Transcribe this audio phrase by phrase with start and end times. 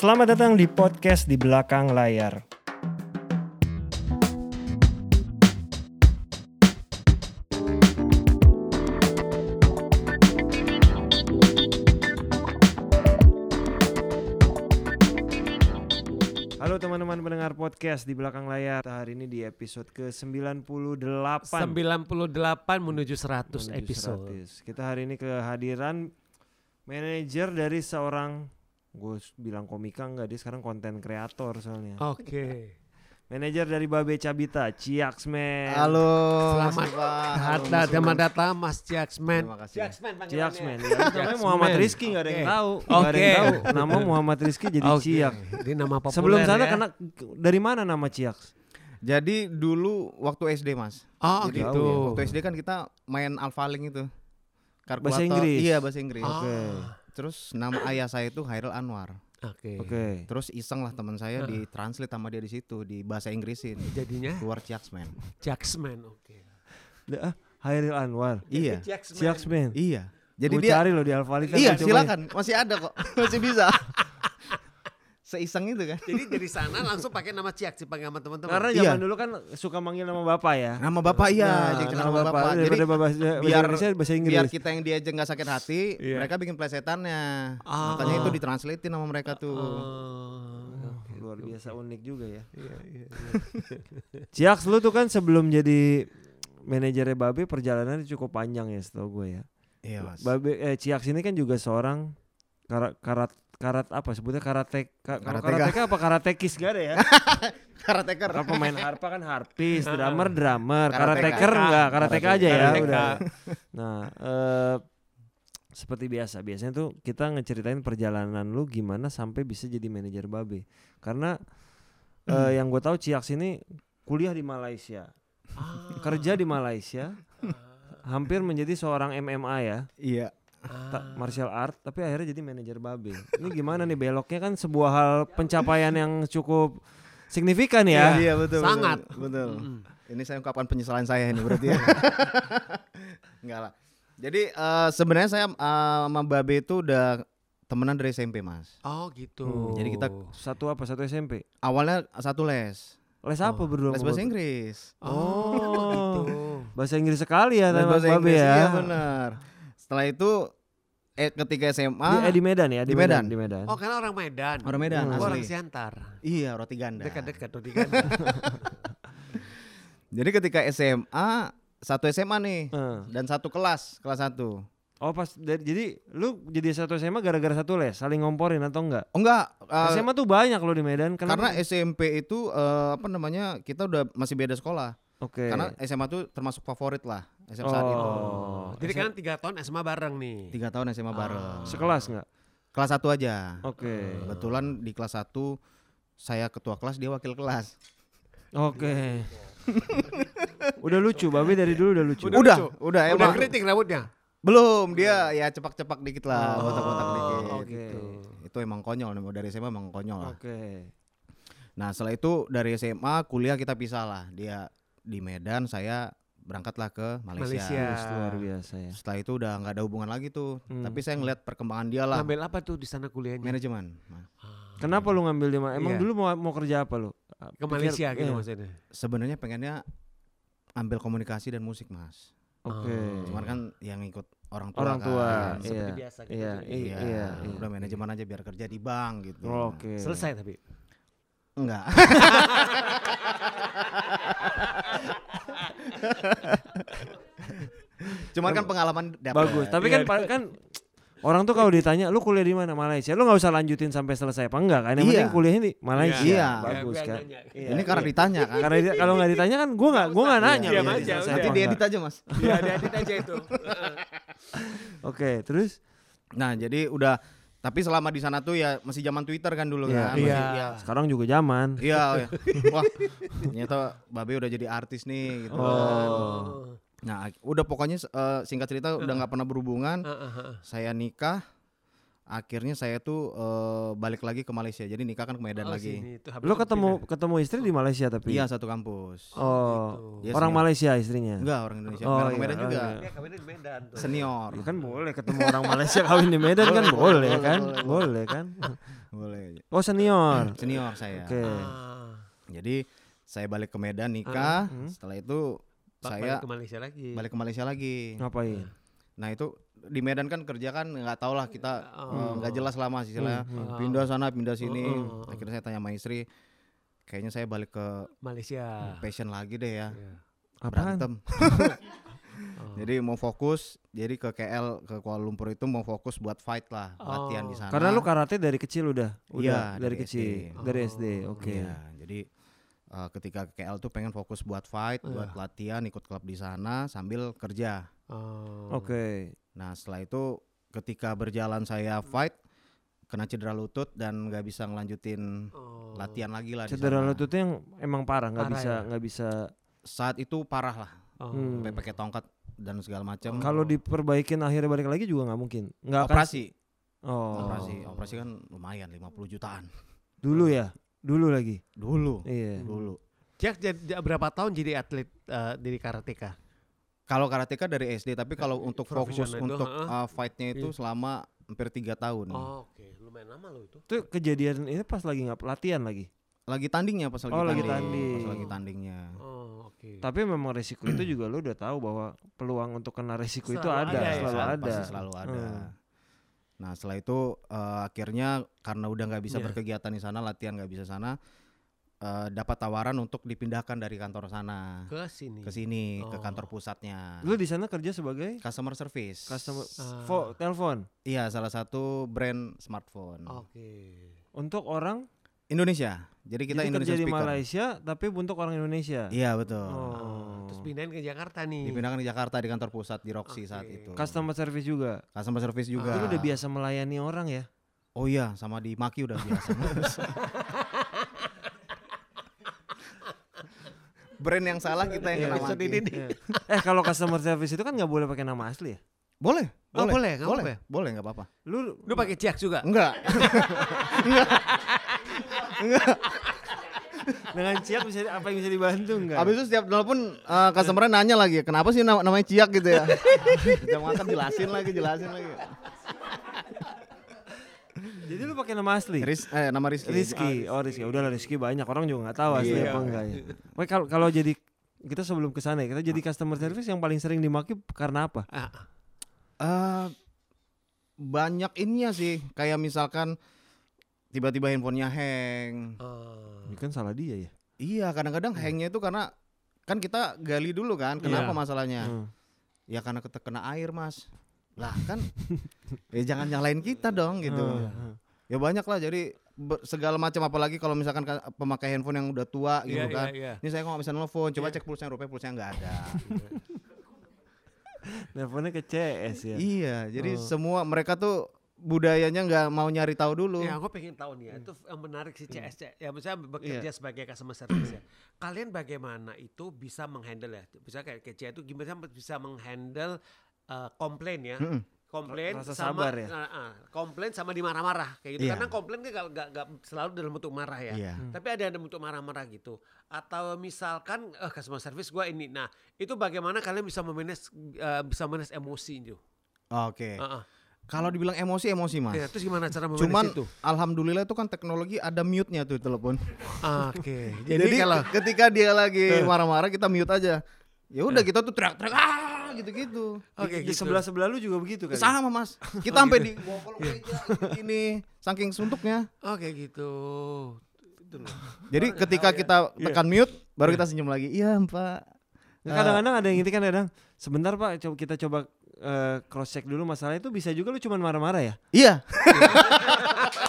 [0.00, 2.40] Selamat datang di podcast di belakang layar.
[16.56, 18.80] Halo teman-teman pendengar podcast di belakang layar.
[18.80, 20.96] Hari ini di episode ke-98.
[20.96, 22.00] 98
[22.80, 24.32] menuju 100 menuju episode.
[24.32, 24.64] 100.
[24.64, 26.08] Kita hari ini kehadiran
[26.88, 28.59] manajer dari seorang
[28.90, 31.94] gue bilang komika enggak dia sekarang konten kreator soalnya.
[32.02, 32.74] Oke.
[33.30, 35.70] Manajer dari Babe Cabita, Ciaksmen.
[35.70, 36.10] Halo,
[36.58, 39.46] Selamat Mas selamat datang Mas Jacksman.
[39.46, 39.76] Terima kasih.
[39.78, 40.76] Jacksman Ciaksmen.
[40.82, 41.38] Ya, namanya.
[41.38, 42.50] Muhammad Rizky nggak ada yang Oke.
[42.50, 42.70] tahu.
[42.82, 43.38] Nggak ada yang Oke.
[43.38, 43.54] tahu.
[43.78, 45.02] Nama Muhammad Rizky jadi Oke.
[45.06, 45.34] Ciak.
[45.62, 46.70] Ini nama populer Sebelum sana ya.
[46.74, 46.86] kena
[47.38, 48.58] dari mana nama Ciaks?
[48.98, 51.06] Jadi dulu waktu SD Mas.
[51.22, 51.82] Oh Jadi gitu.
[52.10, 54.10] waktu SD kan kita main alfaling itu.
[54.90, 55.62] Bahasa Inggris?
[55.62, 56.26] Iya bahasa Inggris.
[56.26, 56.34] Oh.
[56.42, 56.58] Oke.
[57.10, 59.14] Terus nama ayah saya itu Hairil Anwar.
[59.40, 59.80] Oke.
[59.80, 60.06] Oke.
[60.28, 63.80] Terus iseng lah teman saya di translate sama dia di situ di bahasa Inggrisin.
[63.96, 65.08] Jadinya Keluar Ciaksman.
[65.40, 66.04] Jacksman.
[66.04, 66.44] Oke.
[67.08, 67.34] Da- ah,
[67.64, 68.44] Hairil Anwar.
[68.52, 68.84] Iya.
[68.84, 69.18] Jacksman.
[69.20, 69.68] Ciaksmen.
[69.72, 70.12] Iya.
[70.40, 71.54] Jadi Gua dia cari loh di Alfalita.
[71.60, 72.20] Iya, silakan.
[72.32, 72.92] Masih ada kok.
[73.20, 73.68] Masih bisa.
[75.30, 75.94] Seiseng itu kan.
[76.02, 78.50] Jadi dari sana langsung pakai nama Ciak dipanggil sama teman-teman.
[78.50, 78.82] Karena Iya.
[78.82, 80.72] zaman dulu kan suka manggil nama bapak ya.
[80.76, 82.26] Nama bapak iya, Nah, jadi nama nama bapak.
[82.26, 82.50] bapak.
[82.50, 84.34] Jadi Daripada bahasa, bahasa biar Indonesia bahasa Inggris.
[84.34, 86.16] biar kita yang diajak nggak sakit hati, Iya.
[86.18, 87.20] mereka bikin plesetannya.
[87.62, 87.94] Ah.
[87.94, 89.54] Makanya itu ditranslatein sama mereka tuh.
[89.54, 92.42] Oh, oke, Luar biasa unik juga ya.
[92.50, 93.08] Iya, iya, iya.
[94.34, 96.10] Ciaks lu tuh kan sebelum jadi
[96.60, 99.42] manajernya Babe perjalanannya cukup panjang ya setahu gue ya.
[99.80, 100.20] Iya, Mas.
[100.20, 102.18] Babe eh Ciaks ini kan juga seorang
[102.66, 105.44] karat karat karat apa sebutnya karate ka, Karateka.
[105.52, 106.94] karateka apa karatekis gak ada ya?
[107.80, 108.28] Karateker.
[108.30, 112.84] Kalau pemain harpa kan harpis, drummer drummer, karateker enggak, karateka aja ya Karateka.
[112.84, 113.10] udah.
[113.72, 114.76] Nah, eh
[115.70, 120.68] seperti biasa, biasanya tuh kita ngeceritain perjalanan lu gimana sampai bisa jadi manajer Babe.
[120.98, 121.40] Karena
[122.26, 123.60] eh, yang gue tahu Ciaks ini
[124.04, 125.08] kuliah di Malaysia,
[125.50, 127.16] Ah, kerja di Malaysia,
[128.04, 130.28] hampir menjadi seorang MMA ya, Iya.
[130.62, 133.16] Ta- martial art, tapi akhirnya jadi manajer Babe.
[133.40, 136.78] Ini gimana nih beloknya kan sebuah hal pencapaian yang cukup
[137.26, 138.16] signifikan ya.
[138.16, 138.60] Iya, betul.
[138.60, 139.04] Sangat.
[139.08, 139.20] Betul.
[139.22, 139.50] betul.
[139.58, 139.80] Mm.
[140.10, 141.78] Ini saya ungkapkan penyesalan saya ini berarti ya.
[143.42, 143.72] Enggak lah.
[144.20, 147.22] Jadi eh, sebenarnya saya eh, sama Babe itu udah
[147.64, 148.76] temenan dari SMP, Mas.
[148.82, 149.46] Oh gitu.
[149.46, 150.82] Hmm, jadi kita- Satu apa?
[150.82, 151.46] Satu SMP.
[151.62, 152.98] Awalnya satu les.
[153.20, 153.94] Les apa berdua?
[153.94, 154.26] Les bahasa Babe?
[154.26, 154.76] Inggris.
[154.98, 156.34] Oh, gitu.
[156.72, 158.54] Bahasa Inggris sekali ya bahasa Babe Inggris, ya.
[158.56, 159.28] Iya benar.
[159.90, 160.30] Setelah itu
[161.18, 163.26] eh ketika SMA Di, eh, di Medan ya, di, Di Medan.
[163.26, 163.26] Medan.
[163.26, 163.64] Di Medan.
[163.66, 164.58] Oh karena orang Medan.
[164.62, 165.18] orang Medan Hmm.
[165.18, 165.50] Oh, orang asli.
[165.50, 165.92] Siantar.
[166.22, 167.02] Iya, roti ganda.
[167.02, 168.06] Dekat-dekat roti ganda.
[170.14, 172.98] Jadi ketika SMA satu SMA nih Eh.
[173.08, 174.62] dan satu kelas, kelas satu.
[175.00, 179.10] Oh pas dari, jadi lu jadi satu SMA gara-gara satu les, saling ngomporin atau enggak?
[179.10, 181.16] Oh enggak, eh, SMA tuh banyak loh di Medan.
[181.16, 181.58] karena Kenapa?
[181.58, 184.94] SMP itu eh, apa namanya kita udah masih beda sekolah.
[185.20, 185.52] Oke.
[185.52, 188.00] Karena SMA tuh termasuk favorit lah SMA saat itu.
[188.00, 188.72] Oh.
[188.80, 190.38] Jadi kan tiga tahun SMA bareng nih.
[190.50, 191.64] Tiga tahun SMA bareng.
[191.64, 192.26] sekelas enggak?
[192.70, 193.60] Kelas satu aja.
[193.60, 194.16] Oke.
[194.16, 195.60] Kebetulan di kelas satu
[196.14, 197.76] saya ketua kelas dia wakil kelas.
[198.50, 199.22] Oke.
[200.86, 202.24] udah lucu, Babe dari dulu udah lucu.
[202.26, 202.66] Udah Udah, lucu.
[202.80, 203.32] udah, Udah emang.
[203.36, 204.00] keriting rambutnya.
[204.40, 207.44] Belum, dia ya cepak-cepak dikit lah, Oh, botak-botak dikit.
[207.52, 207.66] oke.
[207.68, 208.00] gitu.
[208.40, 210.32] Itu emang konyol, dari SMA emang konyol lah.
[210.32, 210.88] Oke.
[211.76, 214.24] Nah setelah itu dari SMA kuliah kita pisah lah.
[214.32, 214.64] Dia
[215.02, 217.62] di Medan, saya berangkatlah ke Malaysia.
[217.62, 217.84] Malaysia.
[218.10, 218.90] Luar biasa ya.
[218.90, 220.58] Setelah itu udah nggak ada hubungan lagi tuh.
[220.66, 220.82] Hmm.
[220.82, 222.18] Tapi saya ngeliat perkembangan dia lah.
[222.20, 223.42] Ngambil apa tuh di sana kuliahnya?
[223.42, 223.94] Manajemen.
[224.06, 224.26] Nah,
[224.76, 226.00] Kenapa lu ngambil di Ma- Emang Iya.
[226.00, 227.12] dulu mau mau kerja apa lu?
[227.30, 228.34] Ke Pikir- Malaysia gitu iya.
[228.34, 228.70] maksudnya.
[228.88, 229.74] Sebenarnya pengennya
[230.72, 232.32] ambil komunikasi dan musik mas.
[232.62, 232.96] Oke.
[233.24, 234.80] Cuman kan yang ikut orang tua.
[234.80, 235.06] Orang kan.
[235.06, 235.28] tua,
[235.58, 235.96] Seperti iya.
[235.98, 236.32] biasa gitu.
[236.34, 237.52] Iya, Jadi, iya, Iya, iya.
[237.52, 239.44] udah manajemen aja biar kerja di bank gitu.
[239.46, 239.92] Oke.
[239.96, 240.56] Selesai tapi.
[241.54, 241.84] Enggak.
[248.32, 249.36] Cuman kan pengalaman dapet.
[249.36, 249.66] Bagus.
[249.68, 250.48] Tapi kan pa- kan
[251.20, 254.48] orang tuh kalau ditanya lu kuliah di mana Malaysia, lu nggak usah lanjutin sampai selesai
[254.48, 254.92] apa enggak kan?
[254.96, 255.12] Yang Iya.
[255.12, 256.24] penting kuliahnya di Malaysia.
[256.24, 256.48] Iya.
[256.64, 257.18] Bagus Biar kan.
[257.52, 258.08] Iya, Ini karena iya.
[258.08, 258.58] ditanya kan.
[258.58, 260.68] Karena di- kalau nggak ditanya kan gua nggak gua nggak nanya.
[260.70, 261.14] Kuliah aja.
[261.20, 261.86] Nanti diedit enggak.
[261.86, 262.16] aja mas.
[262.40, 263.34] Iya, ada edit aja itu.
[265.10, 265.70] Oke, terus
[266.30, 267.18] Nah jadi udah.
[267.60, 270.00] Tapi selama di sana tuh ya masih zaman Twitter kan dulu Iya.
[270.02, 270.16] kan.
[270.16, 270.24] Iya.
[270.24, 270.68] Masih- Iya.
[270.80, 271.68] sekarang juga zaman.
[271.76, 272.04] Iya.
[272.24, 272.28] iya.
[272.72, 272.84] Wah.
[273.42, 273.76] Ternyata
[274.08, 275.56] Babe udah jadi artis nih gitu.
[275.56, 276.08] kan.
[276.08, 276.72] Oh.
[277.00, 280.00] Nah udah pokoknya eh, singkat cerita udah nggak pernah berhubungan.
[280.00, 280.54] Heeh, heeh.
[280.60, 281.44] Saya nikah.
[282.30, 284.82] Akhirnya saya tuh eh, balik lagi ke Malaysia.
[284.82, 285.98] Jadi nikah kan ke Medan Oh, lagi.
[285.98, 287.08] sini, Lo ketemu pindah.
[287.08, 288.30] ketemu istri di Malaysia tapi.
[288.30, 289.34] Iya satu kampus.
[289.34, 290.60] Oh, Dia orang senior.
[290.62, 291.36] Malaysia istrinya.
[291.36, 292.04] Enggak orang Indonesia.
[292.04, 292.78] Oh, Orang iya, Medan oh, juga.
[292.80, 292.86] iya.
[292.96, 293.96] Dia kawinnya di Medan tuh.
[293.98, 294.48] Senior.
[294.52, 297.60] Ya kan boleh ketemu orang Malaysia kawin di Medan kan boleh kan?
[297.82, 298.44] Boleh kan?
[299.10, 299.46] Boleh.
[299.68, 300.54] Oh senior.
[300.54, 301.26] Senior saya.
[301.26, 301.42] Oke.
[301.42, 302.14] Ah,
[302.48, 302.86] Jadi
[303.22, 304.66] saya balik ke Medan nikah.
[304.66, 304.86] Hmm.
[304.86, 305.58] Setelah itu
[305.98, 307.08] bak- saya balik ke Malaysia lagi.
[307.10, 307.96] balik ke Malaysia lagi.
[308.16, 308.70] Ngapain?
[309.16, 309.50] Nah itu
[309.82, 312.10] di Medan kan kerja kan nggak tau lah kita Oh.
[312.10, 313.42] eh, nggak jelas lama sih istilahnya.
[313.42, 313.76] Hmm.
[313.76, 314.82] Pindah sana pindah sini.
[314.82, 315.30] Oh, oh, oh.
[315.30, 316.28] Akhirnya saya tanya sama istri.
[317.04, 317.86] Kayaknya saya balik ke
[318.18, 318.94] Malaysia.
[318.98, 319.88] passion lagi deh ya.
[319.90, 320.12] Iya.
[320.60, 320.72] Apaan?
[320.94, 321.12] Berantem.
[321.18, 322.74] Oh.
[322.78, 323.76] Jadi mau fokus.
[323.90, 327.58] Jadi ke KL ke Kuala Lumpur itu mau fokus buat fight lah, latihan di Oh.
[327.58, 327.70] sana.
[327.70, 330.62] Karena lu karate dari kecil udah, udah Iya, dari, dari kecil, SD.
[330.62, 331.04] dari SD.
[331.24, 331.54] Oh, Oke.
[331.56, 332.18] Iya, jadi
[332.90, 335.36] eh, ketika ke KL tuh pengen fokus buat fight, buat Iya.
[335.36, 337.90] latihan, ikut klub di sana sambil kerja.
[338.06, 338.70] Oh.
[338.72, 339.34] Oke.
[339.60, 340.40] Nah setelah itu
[340.72, 342.32] ketika berjalan saya fight
[343.04, 345.92] kena cedera lutut dan nggak bisa ngelanjutin Oh.
[345.98, 347.52] latihan lagi lah Cedera lututnya yang
[347.82, 348.86] emang parah, nggak bisa, ya?
[348.86, 349.28] nggak bisa.
[349.82, 351.34] Saat itu parah lah, Oh.
[351.34, 351.60] Hmm.
[351.60, 352.24] sampai pakai tongkat
[352.54, 353.36] dan segala macam.
[353.36, 355.74] Kalau diperbaikin akhirnya balik lagi juga nggak mungkin.
[355.82, 356.44] Nggak akan- operasi,
[357.02, 357.42] Oh.
[357.44, 359.66] operasi, operasi kan lumayan 50 jutaan.
[360.14, 360.70] Dulu ya,
[361.02, 361.58] dulu lagi.
[361.74, 362.62] Dulu, Iya.
[362.62, 362.94] dulu.
[363.34, 363.58] Jack
[364.00, 366.38] berapa tahun jadi atlet eh, dari karateka?
[367.10, 371.66] Kalau karateka dari SD, tapi kalau untuk fokus itu, untuk uh, fightnya itu selama hampir
[371.68, 372.30] tiga tahun.
[372.30, 373.82] Oh, oke, lumayan lama lo itu.
[373.82, 376.06] Itu kejadian ini pas lagi nggak latihan lagi.
[376.46, 377.90] Lagi tandingnya pas lagi Oh, lagi tanding.
[377.90, 378.14] tanding.
[378.16, 378.98] Pas lagi tandingnya.
[379.18, 379.90] Oh, oke.
[379.98, 383.74] Tapi memang resiko itu juga lu udah tahu bahwa peluang untuk kena resiko itu Selalu
[383.74, 384.62] ada, ada ya, selalu Selalu- ada.
[384.64, 385.42] Pasti selalu ada.
[385.44, 385.68] Hmm.
[386.60, 387.18] Nah setelah itu
[387.48, 388.28] uh, akhirnya
[388.60, 389.44] karena udah nggak bisa Iya.
[389.48, 391.18] berkegiatan di sana, latihan nggak bisa sana,
[392.00, 395.40] uh, dapat tawaran untuk dipindahkan dari kantor sana Ke sini.
[395.40, 396.20] ke sini ke Oh.
[396.20, 397.20] kantor pusatnya.
[397.22, 399.24] Lu di sana kerja sebagai Customer service.
[399.24, 400.04] customer Ah.
[400.04, 404.00] fo- telepon Iya salah satu brand smartphone Oke.
[404.32, 405.04] untuk orang
[405.46, 406.06] Indonesia.
[406.22, 407.22] Jadi kita jadi Indonesia kerja di speaker.
[407.22, 409.08] Malaysia tapi untuk orang Indonesia.
[409.08, 409.66] Iya betul.
[409.66, 410.46] Oh.
[410.46, 411.66] Terus pindahin ke Jakarta nih.
[411.66, 413.74] Dipindahkan ke Jakarta di kantor pusat di Roxy saat Oke.
[413.76, 413.90] itu.
[413.92, 415.02] Customer service juga.
[415.10, 415.90] Customer service juga.
[415.90, 417.44] Itu lu udah biasa melayani orang ya.
[417.90, 419.50] Oh iya, sama di Maki udah biasa.
[424.20, 425.64] Brand yang salah kita yang kena Maki.
[425.64, 425.80] ini.
[425.82, 426.08] Iya.
[426.46, 428.80] eh kalau customer service itu kan nggak boleh pakai nama asli ya.
[429.16, 430.58] Boleh, Oh, boleh, boleh, boleh, apa-apa ya?
[430.66, 431.24] boleh nggak apa-apa.
[431.44, 432.60] Lu Lu pakai Jack juga?
[432.60, 432.96] Enggak,
[437.30, 439.16] dengan ciak bisa apa yang bisa dibantu enggak?
[439.16, 442.84] Habis itu setiap telepon uh, customer nanya lagi, kenapa sih nama- namanya Ciak gitu ya?
[443.56, 445.30] Setiap makan jelasin lagi, jelasin lagi.
[448.10, 448.98] Jadi lu pakai nama asli.
[449.00, 449.86] Ris, eh, nama Rizky.
[449.88, 452.68] Rizky, oh Rizky, udahlah Rizky banyak orang juga nggak tahu asli Iya.
[452.68, 453.14] apa enggak ya.
[453.54, 454.34] Wah kalau kalau jadi
[454.82, 458.26] kita sebelum ke sana ya, kita jadi customer service yang paling sering dimaki karena apa?
[458.26, 458.50] Ah,
[459.38, 459.86] Eh,
[460.94, 463.14] banyak ininya sih, kayak misalkan
[464.10, 465.78] tiba-tiba handphonenya hang.
[465.78, 466.44] oh.
[466.44, 467.30] Ini kan salah dia ya.
[467.56, 469.08] Iya, kadang-kadang hangnya itu karena
[469.64, 471.38] kan kita gali dulu kan, kenapa Iya.
[471.38, 471.82] masalahnya?
[471.86, 472.06] Hmm.
[472.66, 474.10] Ya karena kita kena air mas.
[474.60, 475.00] Lah kan,
[475.96, 477.40] ya jangan nyalain kita dong gitu.
[477.40, 477.96] Hmm.
[478.28, 479.10] Ya banyak lah, jadi
[479.64, 483.06] segala macam apalagi kalau misalkan ka- pemakai handphone yang udah tua gitu Iya, kan.
[483.08, 483.32] iya, iya.
[483.40, 484.52] Ini saya kok nggak bisa nelfon, coba Iya.
[484.54, 485.72] cek pulsanya, rupanya pulsanya nggak ada.
[488.12, 489.36] Teleponnya ke CS ya.
[489.36, 490.20] iya, jadi Oh.
[490.20, 491.26] semua mereka tuh
[491.56, 493.40] budayanya nggak mau nyari tahu dulu.
[493.40, 495.76] Ya, aku pengen tahu nih ya, itu yang menarik si CS.
[495.76, 497.80] Ya, misalnya bekerja sebagai customer service ya.
[498.16, 500.42] Kalian bagaimana itu bisa menghandle ya?
[500.58, 502.98] Bisa kayak kece itu gimana bisa menghandle
[503.50, 504.38] eh, komplain ya?
[504.38, 504.62] Mm-mm.
[504.90, 506.06] Komplain Rasa sama sabar ya?
[506.10, 508.26] ah, ah, komplain sama dimarah-marah kayak gitu.
[508.26, 508.34] Iya.
[508.34, 510.74] Karena komplain kan nggak nggak selalu dalam bentuk marah ya.
[510.74, 510.94] Iya.
[511.14, 512.58] Tapi ada yang bentuk marah-marah gitu.
[512.90, 515.30] Atau misalkan eh customer service gua ini.
[515.30, 515.46] Nah,
[515.78, 518.98] itu bagaimana kalian bisa memanage eh, bisa manage emosi itu?
[519.46, 519.94] Oke.
[519.94, 520.22] Ah, ah.
[520.66, 521.94] Kalau dibilang emosi emosi mas.
[521.94, 523.22] Ya, terus gimana cara Cuman itu?
[523.46, 526.02] alhamdulillah itu kan teknologi ada mute-nya tuh telepon.
[526.74, 527.14] Oke.
[527.30, 530.18] Jadi, Jadi, kalau ketika dia lagi marah-marah kita mute aja.
[530.66, 531.74] Ya udah kita tuh teriak-teriak
[532.30, 532.86] ah gitu-gitu.
[533.18, 533.58] Oke, di gitu.
[533.58, 534.78] sebelah sebelah lu juga begitu kan?
[534.78, 535.34] Sama mas.
[535.66, 536.96] Kita sampai di bawah kolong meja
[537.42, 538.86] ini saking suntuknya.
[539.02, 539.70] Oke gitu.
[540.78, 541.10] Itu loh.
[541.50, 544.06] Jadi ketika kita tekan mute baru kita senyum lagi.
[544.14, 544.80] Iya Pak.
[545.40, 548.18] Nah, Kadang-kadang ada yang ini kan kadang sebentar Pak coba kita coba
[549.08, 551.34] cross check dulu masalah itu bisa juga lu cuman marah-marah ya.
[551.50, 551.74] Iya.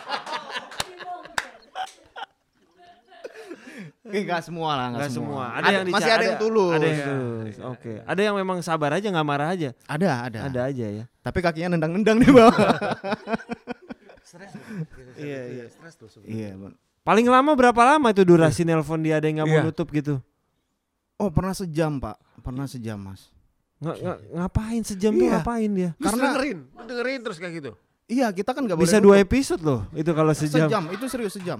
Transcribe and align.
Enggak 4.13 4.41
semua 4.41 4.69
lah, 4.73 4.85
enggak 4.89 5.09
semua. 5.09 5.27
semua. 5.41 5.43
Ada, 5.53 5.69
yang 5.71 5.85
dica- 5.85 5.95
masih 5.95 6.11
ada, 6.11 6.23
yang 6.23 6.37
tulus. 6.37 6.71
Ada 6.71 6.83
yang 6.83 6.91
Iya, 6.93 7.05
tulus. 7.07 7.53
iya, 7.53 7.63
Oke. 7.67 7.93
Ada 8.03 8.21
yang 8.21 8.35
memang 8.35 8.57
sabar 8.59 8.91
aja 8.91 9.07
nggak 9.07 9.23
marah 9.25 9.49
aja. 9.49 9.69
Ada, 9.85 10.09
ada. 10.25 10.39
Ada 10.45 10.61
aja 10.67 10.85
ya. 10.91 11.03
Tapi 11.19 11.39
kakinya 11.39 11.69
nendang-nendang 11.73 12.17
di 12.17 12.29
bawah. 12.29 12.51
Stres. 14.21 14.51
Iya, 15.15 15.39
iya. 15.49 15.65
Stres 15.67 15.93
tuh 15.95 16.07
sebenarnya. 16.07 16.33
iya, 16.33 16.51
Bang. 16.53 16.73
Paling 17.01 17.25
lama 17.25 17.51
berapa 17.51 17.81
lama 17.87 18.07
itu 18.09 18.21
durasi 18.21 18.61
nelpon 18.61 19.01
dia 19.01 19.17
ada 19.17 19.25
yang 19.25 19.41
nggak 19.41 19.49
mau 19.49 19.57
Iya. 19.57 19.65
nutup 19.65 19.87
gitu? 19.89 20.21
Oh, 21.15 21.29
pernah 21.29 21.51
sejam, 21.51 21.97
Pak. 21.97 22.17
Pernah 22.39 22.65
sejam, 22.65 22.97
Mas. 22.97 23.29
Nggak, 23.77 23.95
nggak- 23.97 24.19
ngapain 24.31 24.81
sejam 24.83 25.11
tuh 25.11 25.23
Iya. 25.23 25.33
ngapain 25.35 25.69
dia? 25.71 25.89
Terus 25.91 26.05
Karena- 26.07 26.23
dengerin, 26.29 26.57
lu 26.69 26.81
dengerin 26.85 27.19
terus 27.21 27.37
kayak 27.37 27.53
gitu. 27.57 27.71
Iya, 28.05 28.27
kita 28.29 28.51
kan 28.51 28.61
nggak 28.61 28.75
boleh 28.75 28.85
Bisa 28.85 28.97
nutup. 28.97 29.07
dua 29.07 29.15
episode 29.17 29.61
loh 29.61 29.81
itu 29.91 30.11
kalau 30.11 30.33
sejam. 30.33 30.67
sejam. 30.67 30.83
Itu 30.89 31.05
serius 31.07 31.33
sejam. 31.33 31.59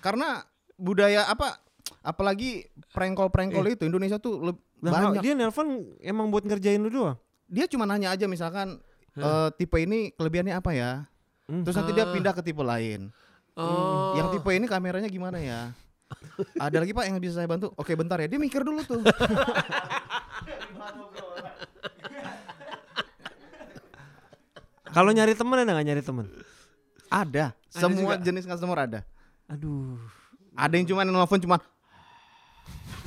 Karena 0.00 0.42
budaya 0.80 1.28
apa 1.28 1.60
apalagi 2.00 2.64
prengkol-prengkol 2.96 3.76
itu 3.76 3.84
Indonesia 3.84 4.16
tuh 4.16 4.56
Lah, 4.80 5.12
banyak. 5.12 5.20
dia 5.20 5.36
nelpon 5.36 5.84
emang 6.00 6.32
buat 6.32 6.48
ngerjain 6.48 6.80
lu 6.80 6.88
doang. 6.88 7.20
Dia 7.44 7.68
cuma 7.68 7.84
nanya 7.84 8.16
aja 8.16 8.24
misalkan 8.24 8.80
eh, 9.12 9.48
tipe 9.60 9.76
ini 9.76 10.16
kelebihannya 10.16 10.56
apa 10.56 10.72
ya? 10.72 11.04
Hmm. 11.44 11.60
Terus 11.68 11.76
nanti 11.76 11.92
dia 11.92 12.08
pindah 12.08 12.32
ke 12.32 12.40
tipe 12.40 12.64
lain. 12.64 13.12
Oh. 13.60 14.16
Yang 14.16 14.40
tipe 14.40 14.50
ini 14.56 14.64
kameranya 14.64 15.12
gimana 15.12 15.36
ya? 15.36 15.76
Ada 16.64 16.80
lagi 16.80 16.96
Pak 16.96 17.04
yang 17.06 17.20
bisa 17.20 17.44
saya 17.44 17.48
bantu? 17.50 17.76
Oke, 17.76 17.92
bentar 17.92 18.16
ya. 18.18 18.26
Dia 18.26 18.40
mikir 18.40 18.64
dulu 18.64 18.80
tuh. 18.82 19.04
Kalau 24.90 25.14
nyari 25.14 25.38
temen 25.38 25.54
ada 25.54 25.70
nggak 25.70 25.86
nyari 25.86 26.02
temen? 26.02 26.26
ada. 27.10 27.54
Semua 27.70 28.18
jenis 28.18 28.46
customer 28.46 28.86
ada. 28.86 29.00
Aduh. 29.46 29.98
Ada 30.60 30.74
yang 30.76 30.86
cuma 30.86 31.00
nelfon 31.02 31.40
cuma 31.40 31.56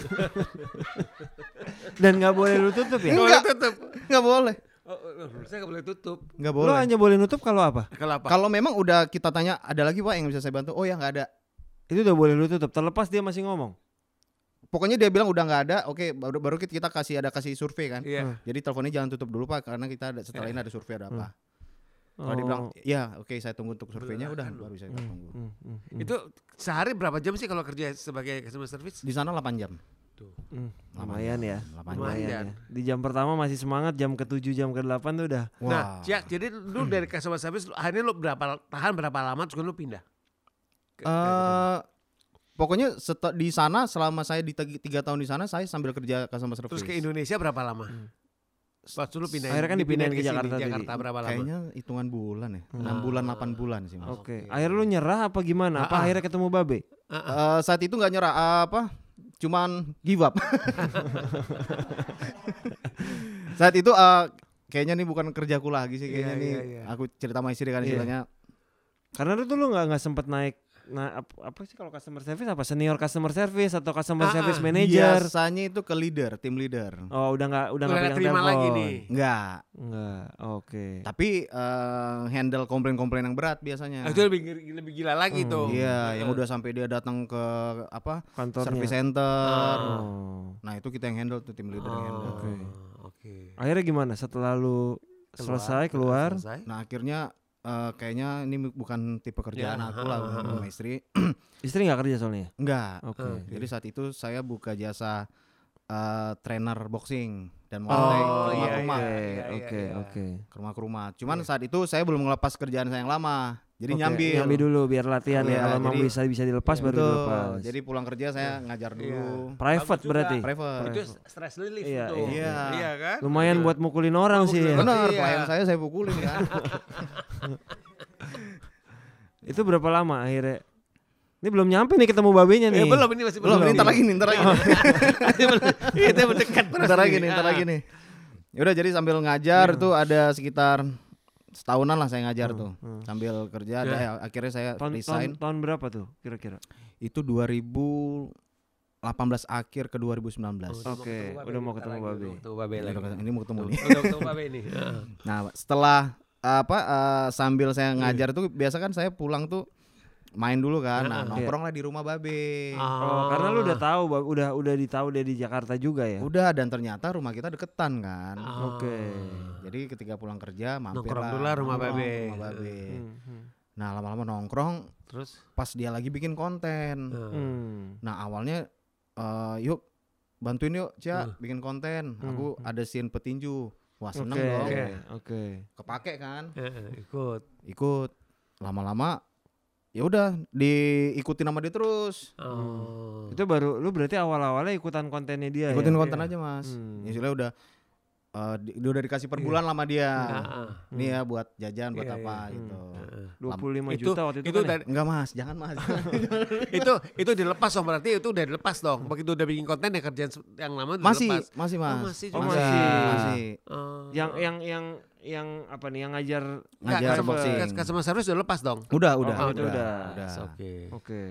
Dan 2.01 2.19
nggak 2.19 2.33
boleh 2.33 2.55
lu 2.59 2.69
tutup 2.73 2.99
ya? 2.99 3.13
Nggak 3.13 3.23
Enggak. 3.23 3.41
boleh 3.41 3.53
tutup. 3.53 3.73
nggak 4.09 4.23
boleh. 4.23 4.55
Oh, 4.83 4.99
oh, 4.99 5.27
saya 5.47 5.63
nggak 5.63 5.71
boleh 5.71 5.83
tutup. 5.85 6.17
Nggak 6.35 6.53
Lu 6.53 6.57
boleh. 6.59 6.75
hanya 6.75 6.97
boleh 6.99 7.15
nutup 7.15 7.39
kalau 7.39 7.63
apa? 7.63 7.87
Kalau 7.95 8.19
apa? 8.19 8.27
Kalau 8.27 8.47
memang 8.51 8.75
udah 8.75 9.07
kita 9.07 9.31
tanya 9.31 9.55
ada 9.63 9.87
lagi 9.87 10.03
Pak 10.03 10.13
yang 10.19 10.27
bisa 10.27 10.43
saya 10.43 10.51
bantu? 10.51 10.75
Oh 10.75 10.83
ya 10.83 10.99
nggak 10.99 11.11
ada. 11.15 11.25
Itu 11.87 12.03
udah 12.03 12.15
boleh 12.17 12.35
lu 12.35 12.51
tutup. 12.51 12.67
Terlepas 12.67 13.07
dia 13.07 13.23
masih 13.23 13.47
ngomong. 13.47 13.71
Pokoknya 14.67 14.99
dia 14.99 15.07
bilang 15.07 15.31
udah 15.31 15.43
nggak 15.47 15.61
ada. 15.69 15.77
Oke, 15.87 16.11
baru 16.11 16.41
baru 16.43 16.59
kita 16.59 16.91
kasih 16.91 17.23
ada 17.23 17.31
kasih 17.31 17.55
survei 17.55 17.87
kan. 17.87 18.01
Iya. 18.03 18.41
Jadi 18.43 18.59
teleponnya 18.59 18.91
jangan 18.91 19.09
tutup 19.15 19.29
dulu 19.31 19.47
Pak 19.47 19.71
karena 19.71 19.85
kita 19.87 20.11
ada 20.11 20.19
setelah 20.25 20.51
ini 20.51 20.59
ada 20.59 20.71
survei 20.73 20.99
ada 20.99 21.07
apa. 21.07 21.31
Kalau 22.13 22.31
dia 22.31 22.43
bilang, 22.43 22.63
Oh. 22.63 22.71
ya 22.79 23.01
oke 23.17 23.33
saya 23.35 23.51
tunggu 23.51 23.73
untuk 23.73 23.89
surveinya 23.89 24.29
udah 24.29 24.45
baru 24.47 24.75
saya 24.75 24.89
tunggu. 24.89 25.27
Hmm, 25.27 25.49
hmm, 25.57 25.77
hmm. 25.89 25.99
Itu 25.99 26.15
sehari 26.53 26.93
berapa 26.93 27.17
jam 27.17 27.33
sih 27.33 27.45
kalau 27.45 27.61
kerja 27.61 27.89
sebagai 27.91 28.41
customer 28.41 28.67
service? 28.67 29.01
Di 29.01 29.09
sana 29.09 29.31
8 29.31 29.55
jam. 29.55 29.73
Hmm, 30.47 30.69
lumayan 30.95 31.41
ya. 31.41 31.59
8 31.73 31.83
jam. 31.83 31.97
Lumayan. 31.97 31.97
Lumayan 31.97 32.45
ya. 32.47 32.53
Di 32.69 32.81
jam 32.81 33.01
pertama 33.01 33.33
masih 33.33 33.57
semangat, 33.57 33.91
jam 33.93 34.13
ke-7, 34.13 34.53
jam 34.53 34.69
ke-8 34.69 35.03
tuh 35.11 35.25
udah. 35.25 35.45
Nah, 35.59 35.99
Ciak, 35.99 36.29
jadi 36.29 36.47
lu 36.47 36.85
dari 36.85 37.05
customer 37.05 37.35
service 37.35 37.65
lu- 37.65 37.75
akhirnya 37.75 38.03
lu 38.03 38.13
berapa 38.13 38.39
tahan 38.63 38.93
berapa 38.93 39.19
lama 39.19 39.43
terus 39.43 39.59
lu 39.59 39.73
pindah? 39.73 39.99
Ke- 40.95 41.03
Eh 41.03 41.77
pokoknya 42.53 42.93
di 43.33 43.49
sana 43.49 43.83
selama 43.83 44.21
saya 44.21 44.39
di 44.39 44.53
tiga 44.77 45.01
tahun 45.01 45.17
di 45.17 45.25
sana 45.25 45.43
saya 45.43 45.65
sambil 45.65 45.89
kerja 45.91 46.29
customer 46.29 46.53
service. 46.55 46.71
terus 46.71 46.85
ke 46.85 46.93
Indonesia 46.93 47.35
berapa 47.35 47.61
lama? 47.65 47.89
Pas 48.83 49.07
lu 49.15 49.27
pindah 49.31 49.47
Akhirnya 49.47 49.69
kan 49.71 49.79
dipindahin 49.79 50.11
ke 50.11 50.19
sini, 50.19 50.27
Jakarta 50.27 50.53
tadi. 50.53 50.63
Jakarta 50.67 50.91
berapa 50.99 51.19
lama? 51.23 51.29
Kayaknya 51.31 51.57
hitungan 51.71 52.07
bulan 52.11 52.49
ya. 52.51 52.61
Hmm. 52.67 52.99
6 52.99 53.05
bulan 53.07 53.23
8 53.31 53.55
bulan 53.55 53.81
sih 53.87 53.95
Mas. 53.95 54.11
Oke. 54.11 54.43
Akhirnya 54.51 54.75
lu 54.75 54.83
nyerah 54.83 55.19
apa 55.31 55.39
gimana? 55.39 55.87
Apa 55.87 55.87
Ah, 55.87 55.95
ah. 55.95 56.03
akhirnya 56.03 56.19
ketemu 56.21 56.47
Babe? 56.51 56.77
Eh, 57.07 57.59
saat 57.63 57.79
itu 57.79 57.95
nggak 57.95 58.11
nyerah 58.11 58.33
apa? 58.67 58.91
Cuman 59.39 59.95
give 60.03 60.19
up. 60.19 60.35
saat 63.59 63.73
itu 63.73 63.91
eh, 63.91 64.23
kayaknya 64.67 64.93
nih 64.97 65.07
bukan 65.07 65.31
kerjaku 65.31 65.69
lagi 65.69 65.95
sih 65.95 66.09
kayaknya 66.09 66.35
Iya, 66.35 66.41
nih. 66.41 66.49
iya, 66.49 66.61
iya. 66.63 66.81
Aku 66.91 67.07
cerita 67.15 67.39
sama 67.39 67.53
istri 67.53 67.69
kan 67.69 67.81
Iya. 67.81 67.87
istilahnya. 67.87 68.19
Karena 69.13 69.31
lu 69.37 69.45
tuh 69.45 69.55
lu 69.55 69.69
nggak 69.69 69.85
nggak 69.93 70.01
sempet 70.01 70.25
naik 70.25 70.55
nah 70.85 71.17
ap- 71.17 71.39
apa, 71.39 71.59
sih 71.63 71.73
kalau 71.73 71.87
customer 71.87 72.19
service 72.19 72.43
apa 72.45 72.61
senior 72.61 72.95
customer 72.95 73.29
service 73.29 73.71
atau 73.71 73.91
customer 73.91 74.25
Ah, 74.25 74.33
service 74.33 74.57
ah. 74.57 74.63
manager? 74.63 75.19
Biasanya 75.21 75.63
itu 75.65 75.79
ke 75.79 75.93
leader, 75.93 76.35
tim 76.35 76.53
leader. 76.53 77.07
Oh, 77.07 77.31
udah 77.31 77.45
nggak 77.45 77.67
udah 77.71 77.85
nggak 77.85 78.01
pegang 78.03 78.17
terima 78.17 78.31
telepon. 78.33 78.49
lagi 78.49 78.67
nih. 78.69 78.93
Enggak. 79.07 79.55
Enggak. 79.73 80.25
Oke. 80.43 80.85
Tapi 81.01 81.27
eh, 81.45 82.19
handle 82.29 82.65
komplain-komplain 82.65 83.23
yang 83.23 83.33
berat 83.33 83.59
biasanya. 83.59 84.03
Ah, 84.03 84.11
Itu 84.11 84.23
lebih 84.23 84.41
lebih 84.73 84.91
gila 84.93 85.13
lagi 85.13 85.41
Hmm. 85.41 85.49
tuh. 85.49 85.65
Iya, 85.69 86.17
yang 86.17 86.27
udah 86.27 86.43
sampai 86.43 86.69
dia 86.71 86.85
datang 86.85 87.23
ke 87.23 87.43
apa? 87.87 88.27
Kantornya. 88.31 88.67
Service 88.67 88.91
center. 88.91 89.77
Oh. 89.79 90.59
Nah, 90.59 90.73
itu 90.75 90.87
kita 90.89 91.05
yang 91.05 91.17
handle 91.19 91.39
tuh 91.39 91.51
tim 91.51 91.67
leader 91.67 91.87
yang 91.87 92.05
handle. 92.07 92.31
Oke. 92.33 92.51
Oh, 92.51 93.07
Oke. 93.09 93.35
Akhirnya 93.55 93.83
gimana 93.83 94.13
setelah 94.13 94.53
lu 94.53 94.99
selesai 95.31 95.87
keluar? 95.87 96.35
Selesai. 96.35 96.63
Nah, 96.63 96.81
akhirnya 96.81 97.31
eh, 97.63 97.91
kayaknya 97.95 98.43
ini 98.43 98.69
bukan 98.69 99.19
tipe 99.19 99.39
kerjaan 99.39 99.79
Ya, 99.79 99.87
aku 99.89 100.03
lah 100.03 100.19
ha, 100.19 100.27
ha, 100.27 100.39
ha. 100.39 100.49
sama 100.53 100.67
istri. 100.67 100.99
Istri 101.63 101.87
nggak 101.87 101.99
kerja 102.03 102.15
soalnya? 102.19 102.51
Enggak. 102.59 102.99
Oke. 103.07 103.23
Ah. 103.23 103.39
Jadi 103.47 103.65
saat 103.65 103.83
itu 103.87 104.11
saya 104.11 104.43
buka 104.43 104.75
jasa 104.75 105.31
eh, 105.85 106.31
trainer 106.39 106.79
boxing 106.87 107.31
dan 107.67 107.83
Oh, 107.83 107.89
Muay 107.89 107.97
Thai 107.97 108.21
ke 108.21 108.21
iya, 108.21 108.53
rumah-rumah. 108.53 108.97
Oke, 108.97 109.09
iya, 109.09 109.25
iya, 109.25 109.43
oke, 109.49 109.73
iya. 109.73 109.91
oke. 109.97 110.25
Ke 110.45 110.55
rumah 110.57 110.71
ke 110.71 110.81
rumah. 110.81 111.05
Cuman 111.15 111.37
saat 111.41 111.61
itu 111.61 111.79
saya 111.83 112.03
belum 112.03 112.21
ngelepas 112.23 112.53
kerjaan 112.53 112.87
saya 112.87 113.01
yang 113.01 113.09
lama. 113.09 113.57
Jadi 113.73 113.93
Oke, 113.93 113.99
nyambil. 113.99 114.33
nyambi 114.37 114.55
dulu 114.55 114.81
biar 114.85 115.03
latihan 115.03 115.43
Iya, 115.43 115.51
ya. 115.51 115.61
Kalau 115.73 115.91
jadi- 115.91 116.03
bisa 116.05 116.21
bisa 116.23 116.43
dilepas 116.45 116.77
baru 116.79 116.93
Betul. 116.93 117.09
dilepas. 117.09 117.57
Jadi 117.59 117.79
pulang 117.81 118.05
kerja 118.05 118.27
saya 118.29 118.51
ngajar 118.61 118.91
dulu. 118.93 119.09
Iya. 119.09 119.57
private 119.57 119.99
juga. 119.99 120.09
berarti. 120.13 120.37
Private. 120.39 120.83
Itu 120.87 121.01
stress 121.25 121.53
relief 121.57 121.83
Iya, 121.83 122.05
itu. 122.05 122.15
iya. 122.31 122.53
Iya 122.71 122.91
kan? 122.95 123.17
Lumayan 123.19 123.57
buat 123.59 123.75
mukulin 123.75 124.15
orang 124.15 124.45
sih. 124.45 124.61
ya. 124.61 124.77
Benar, 124.77 125.09
Iya. 125.09 125.19
klien 125.19 125.41
saya 125.43 125.63
saya 125.65 125.75
pukulin 125.75 126.15
kan. 126.15 126.37
Itu 129.43 129.61
berapa 129.61 129.89
lama 129.89 130.23
akhirnya? 130.23 130.63
Ini 131.43 131.51
belum 131.51 131.67
nyampe 131.67 131.99
nih 131.99 132.07
ketemu 132.07 132.29
babenya 132.31 132.71
nih. 132.71 132.81
Eh, 132.81 132.87
belum 132.87 133.09
ini 133.11 133.23
masih 133.27 133.39
belum, 133.43 133.59
belum. 133.59 133.75
ntar 133.75 133.83
lagi 133.83 133.99
nih, 133.99 134.15
ntar 134.15 134.27
lagi. 134.31 134.43
Itu 135.99 136.21
mendekat 136.23 136.65
terus. 136.71 136.87
Ntar 136.87 136.97
lagi 136.97 137.15
nih. 137.19 137.29
ntar 137.29 137.43
lagi 137.43 137.63
nih. 137.67 137.79
Yaudah 138.55 138.71
jadi 138.71 138.89
sambil 138.95 139.19
ngajar 139.19 139.75
tuh 139.75 139.91
ada 139.91 140.31
sekitar 140.31 140.87
setahunan 141.51 141.99
lah 141.99 142.07
saya 142.07 142.31
ngajar 142.31 142.55
tuh. 142.55 142.71
Sambil 143.03 143.51
kerja 143.51 143.83
ada 143.83 143.91
Ya. 143.93 144.09
akhirnya 144.23 144.51
saya 144.51 144.69
tahun, 144.73 144.95
tahun, 144.95 144.95
resign. 144.95 145.29
tahun 145.35 145.55
berapa 145.59 145.85
tuh 145.91 146.07
kira-kira? 146.23 146.63
Itu 146.97 147.19
2018 147.19 148.31
akhir 149.43 149.91
ke 149.91 149.97
2019. 149.99 150.39
Udah 150.71 150.95
Oke, 150.95 151.35
Babe, 151.35 151.43
udah 151.43 151.59
mau 151.59 151.73
ketemu 151.75 151.97
Babe. 151.99 152.07
udah 152.07 152.35
Ketemu 152.39 152.55
Babe 152.55 152.77
lagi. 152.79 152.97
Ini 153.19 153.29
mau 153.35 153.41
ketemu 153.43 153.61
nih. 153.67 153.77
Udah 153.83 154.01
ketemu 154.01 154.21
Babe 154.23 154.43
ini. 154.47 154.59
Nah, 155.27 155.37
setelah 155.51 156.15
apa 156.39 156.77
eh, 156.79 157.27
sambil 157.31 157.75
saya 157.75 157.91
ngajar 157.93 158.31
tuh 158.31 158.47
biasa 158.47 158.75
kan 158.77 158.91
saya 158.91 159.11
pulang 159.11 159.43
tuh 159.45 159.67
main 160.33 160.57
dulu 160.57 160.79
kan. 160.79 161.05
Nah, 161.05 161.23
nongkrong 161.23 161.63
lah 161.63 161.69
di 161.69 161.81
rumah 161.81 162.01
Babe. 162.01 162.73
Oh, 162.73 163.29
karena 163.29 163.47
lu 163.49 163.59
udah 163.61 163.77
tahu, 163.77 164.01
udah 164.27 164.49
udah 164.51 164.73
ditahu 164.73 165.07
dia 165.09 165.21
di 165.21 165.35
Jakarta 165.35 165.73
juga 165.75 166.03
ya. 166.03 166.19
Udah 166.19 166.49
dan 166.49 166.67
ternyata 166.67 167.13
rumah 167.13 167.29
kita 167.29 167.49
deketan 167.49 167.99
kan. 167.99 168.35
Ah. 168.35 168.73
Oke. 168.73 168.97
Jadi 169.63 169.79
ketika 169.87 170.13
pulang 170.15 170.35
kerja 170.35 170.77
mampir 170.77 171.05
Nongkrong 171.05 171.23
lah, 171.23 171.31
dulu 171.31 171.43
lah 171.43 171.55
rumah 171.55 171.75
nongkrong 171.77 171.95
Babe. 171.95 172.11
rumah 172.27 172.39
Babe. 172.51 172.77
Hmm, 172.89 173.13
hmm. 173.23 173.43
Nah, 173.73 173.89
lama-lama 173.91 174.23
nongkrong 174.23 174.75
Terus 175.03 175.29
pas 175.53 175.69
dia 175.69 175.89
lagi 175.89 176.09
bikin 176.09 176.33
konten. 176.33 177.09
Hmm. 177.09 177.97
Nah, 177.99 178.17
awalnya 178.19 178.65
eh, 179.13 179.57
yuk 179.61 179.81
bantuin 180.37 180.75
yuk, 180.75 180.91
Cia, 180.97 181.23
Hmm. 181.23 181.37
bikin 181.37 181.59
konten. 181.59 182.17
Hmm, 182.17 182.29
Aku 182.33 182.57
ada 182.59 182.81
scene 182.83 183.07
petinju. 183.07 183.71
Wah, 183.97 184.11
Oke, 184.11 184.19
seneng 184.19 184.35
dong. 184.35 184.65
Oke. 184.67 184.83
oke. 185.15 185.43
Kepake 185.79 186.13
kan? 186.17 186.51
Heeh, 186.53 186.99
ikut. 186.99 187.41
Ikut. 187.63 188.11
Lama-lama 188.59 189.23
ya 189.93 190.01
udah 190.01 190.25
diikutin 190.49 191.45
sama 191.45 191.61
dia 191.61 191.69
terus. 191.69 192.33
Oh. 192.35 193.29
Itu 193.29 193.45
baru 193.45 193.77
lu 193.77 193.89
berarti 193.89 194.13
awal-awalnya 194.15 194.73
ikutan 194.73 195.07
kontennya 195.07 195.47
dia 195.47 195.69
Ikutin 195.69 195.93
ya? 195.93 195.99
konten 195.99 196.17
Iya. 196.17 196.25
aja, 196.27 196.35
Mas. 196.35 196.67
Hmm. 196.67 197.01
Ya 197.01 197.11
sudah 197.13 197.31
udah 197.31 197.49
eh, 198.33 198.55
di- 198.59 198.81
udah 198.81 198.97
dikasih 198.99 199.29
per 199.29 199.37
bulan 199.37 199.61
lama 199.61 199.85
dia. 199.85 200.09
Heeh. 200.09 200.69
Nih 200.91 201.07
ya 201.07 201.21
buat 201.21 201.45
jajan 201.53 201.93
buat 201.93 202.03
Iya, 202.03 202.17
apa 202.17 202.35
iya. 202.43 202.49
gitu. 202.51 202.75
Heeh. 202.97 203.25
25 203.37 203.93
Itu- 203.93 204.05
juta 204.09 204.21
waktu 204.23 204.39
itu, 204.39 204.49
itu 204.49 204.57
kan 204.57 204.63
ya? 204.63 204.69
dari- 204.73 204.85
Enggak, 204.89 205.05
Mas. 205.05 205.29
Jangan, 205.31 205.55
Mas. 205.55 205.77
itu 206.81 206.93
itu 207.15 207.31
dilepas 207.35 207.69
dong 207.69 207.85
berarti 207.85 208.09
itu 208.17 208.27
udah 208.27 208.43
dilepas 208.43 208.77
dong. 208.79 208.99
Begitu 209.05 209.29
udah 209.31 209.45
bikin 209.45 209.65
konten 209.67 209.89
ya 209.91 210.01
kerjaan 210.01 210.29
yang 210.55 210.73
lama 210.73 210.91
udah 210.97 211.05
masih, 211.05 211.29
dilepas. 211.29 211.45
masih, 211.53 211.77
Mas. 211.77 211.97
masih 212.01 212.29
Oh, 212.33 212.41
masih. 212.41 212.81
masih. 213.05 213.43
Oh. 213.69 214.01
Yang 214.09 214.29
yang 214.39 214.55
yang 214.59 214.83
yang 215.23 215.47
apa 215.67 215.87
nih 215.87 215.99
yang 216.03 216.11
ngajar 216.11 216.43
Nggak, 216.43 216.83
ngajar 216.83 217.09
customer- 217.15 217.27
boxing. 217.33 217.55
customer 217.73 218.03
service 218.03 218.27
udah 218.27 218.39
lepas 218.39 218.59
dong. 218.59 218.79
Udah, 218.87 219.13
udah, 219.15 219.35
Oh, 219.37 219.49
udah, 219.49 219.63
udah. 219.65 219.91
udah. 220.13 220.29
Oke. 220.45 220.73
Oke. 220.91 221.21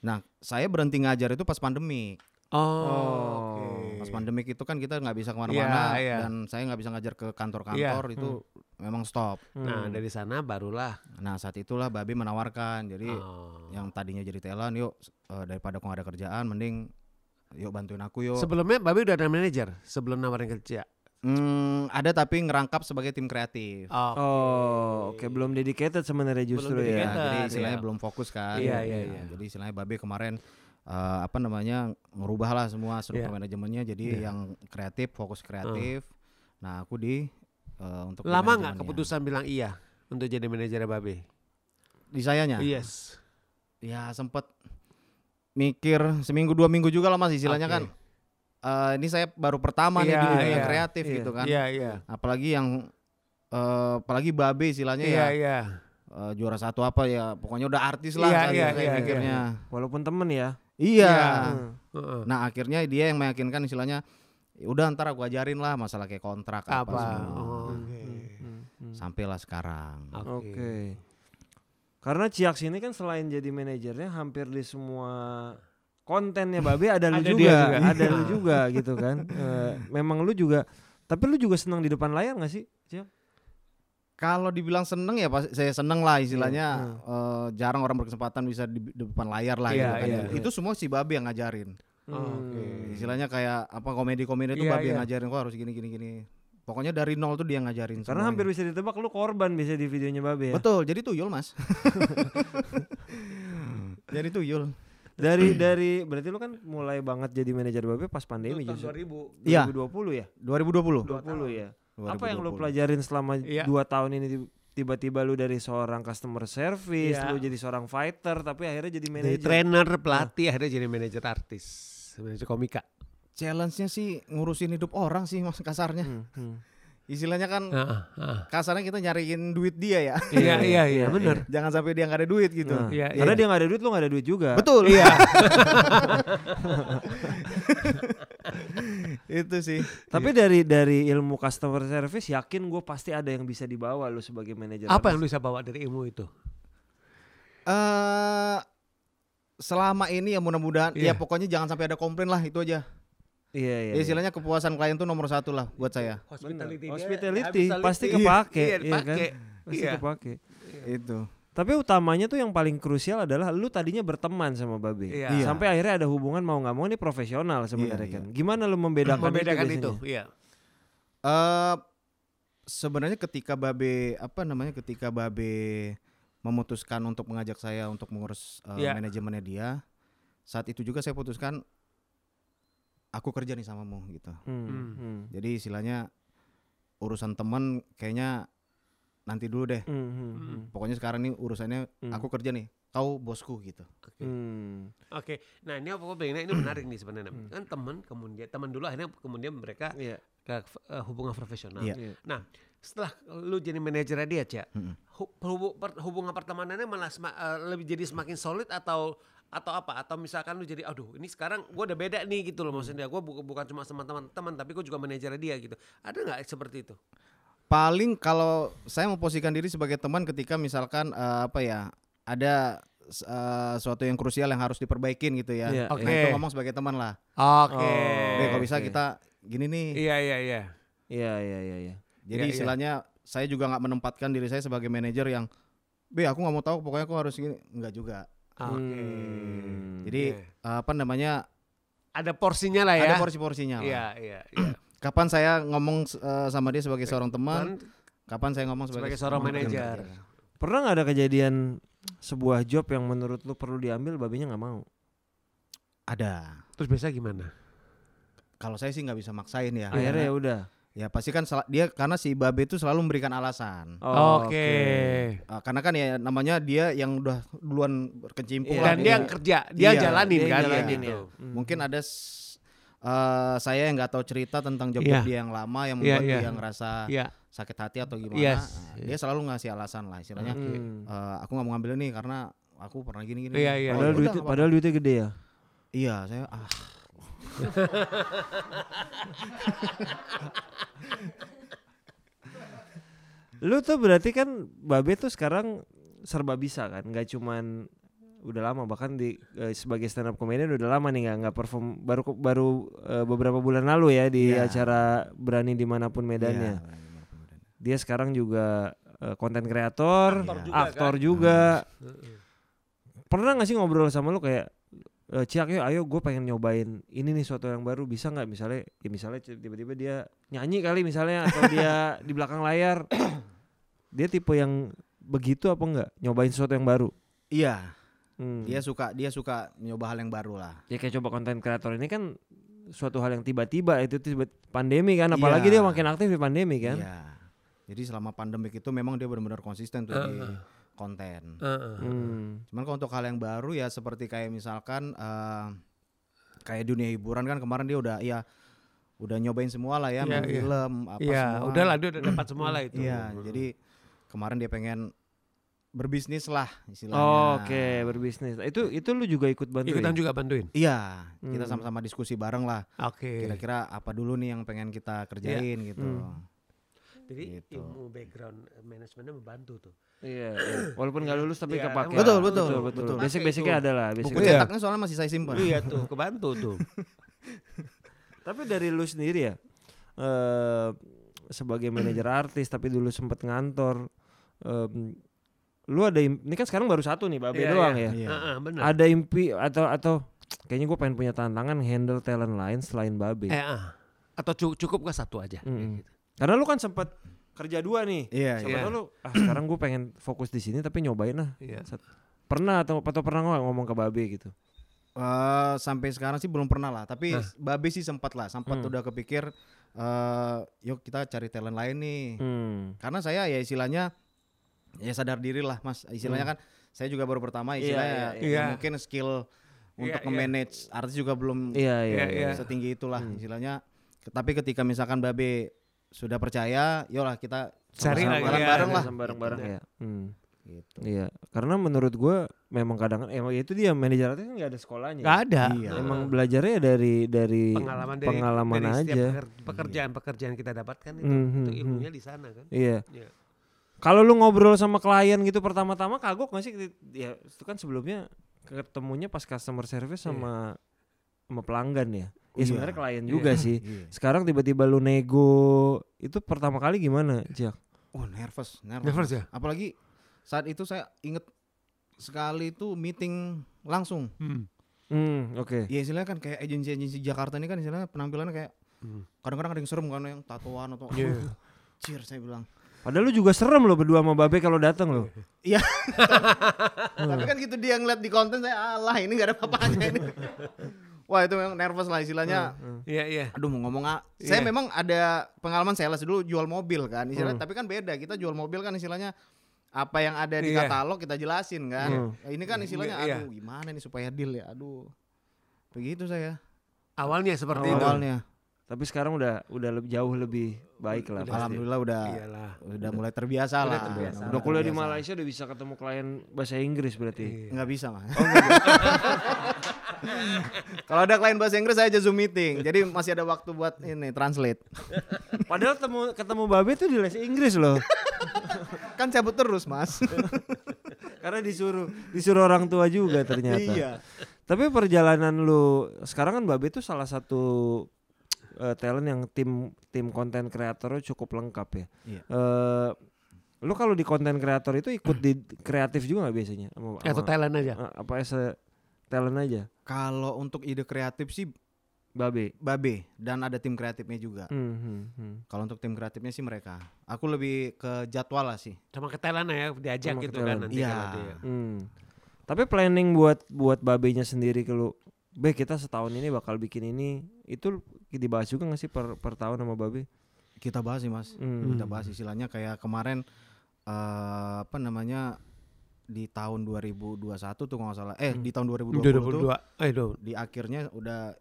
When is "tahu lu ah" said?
398.80-399.32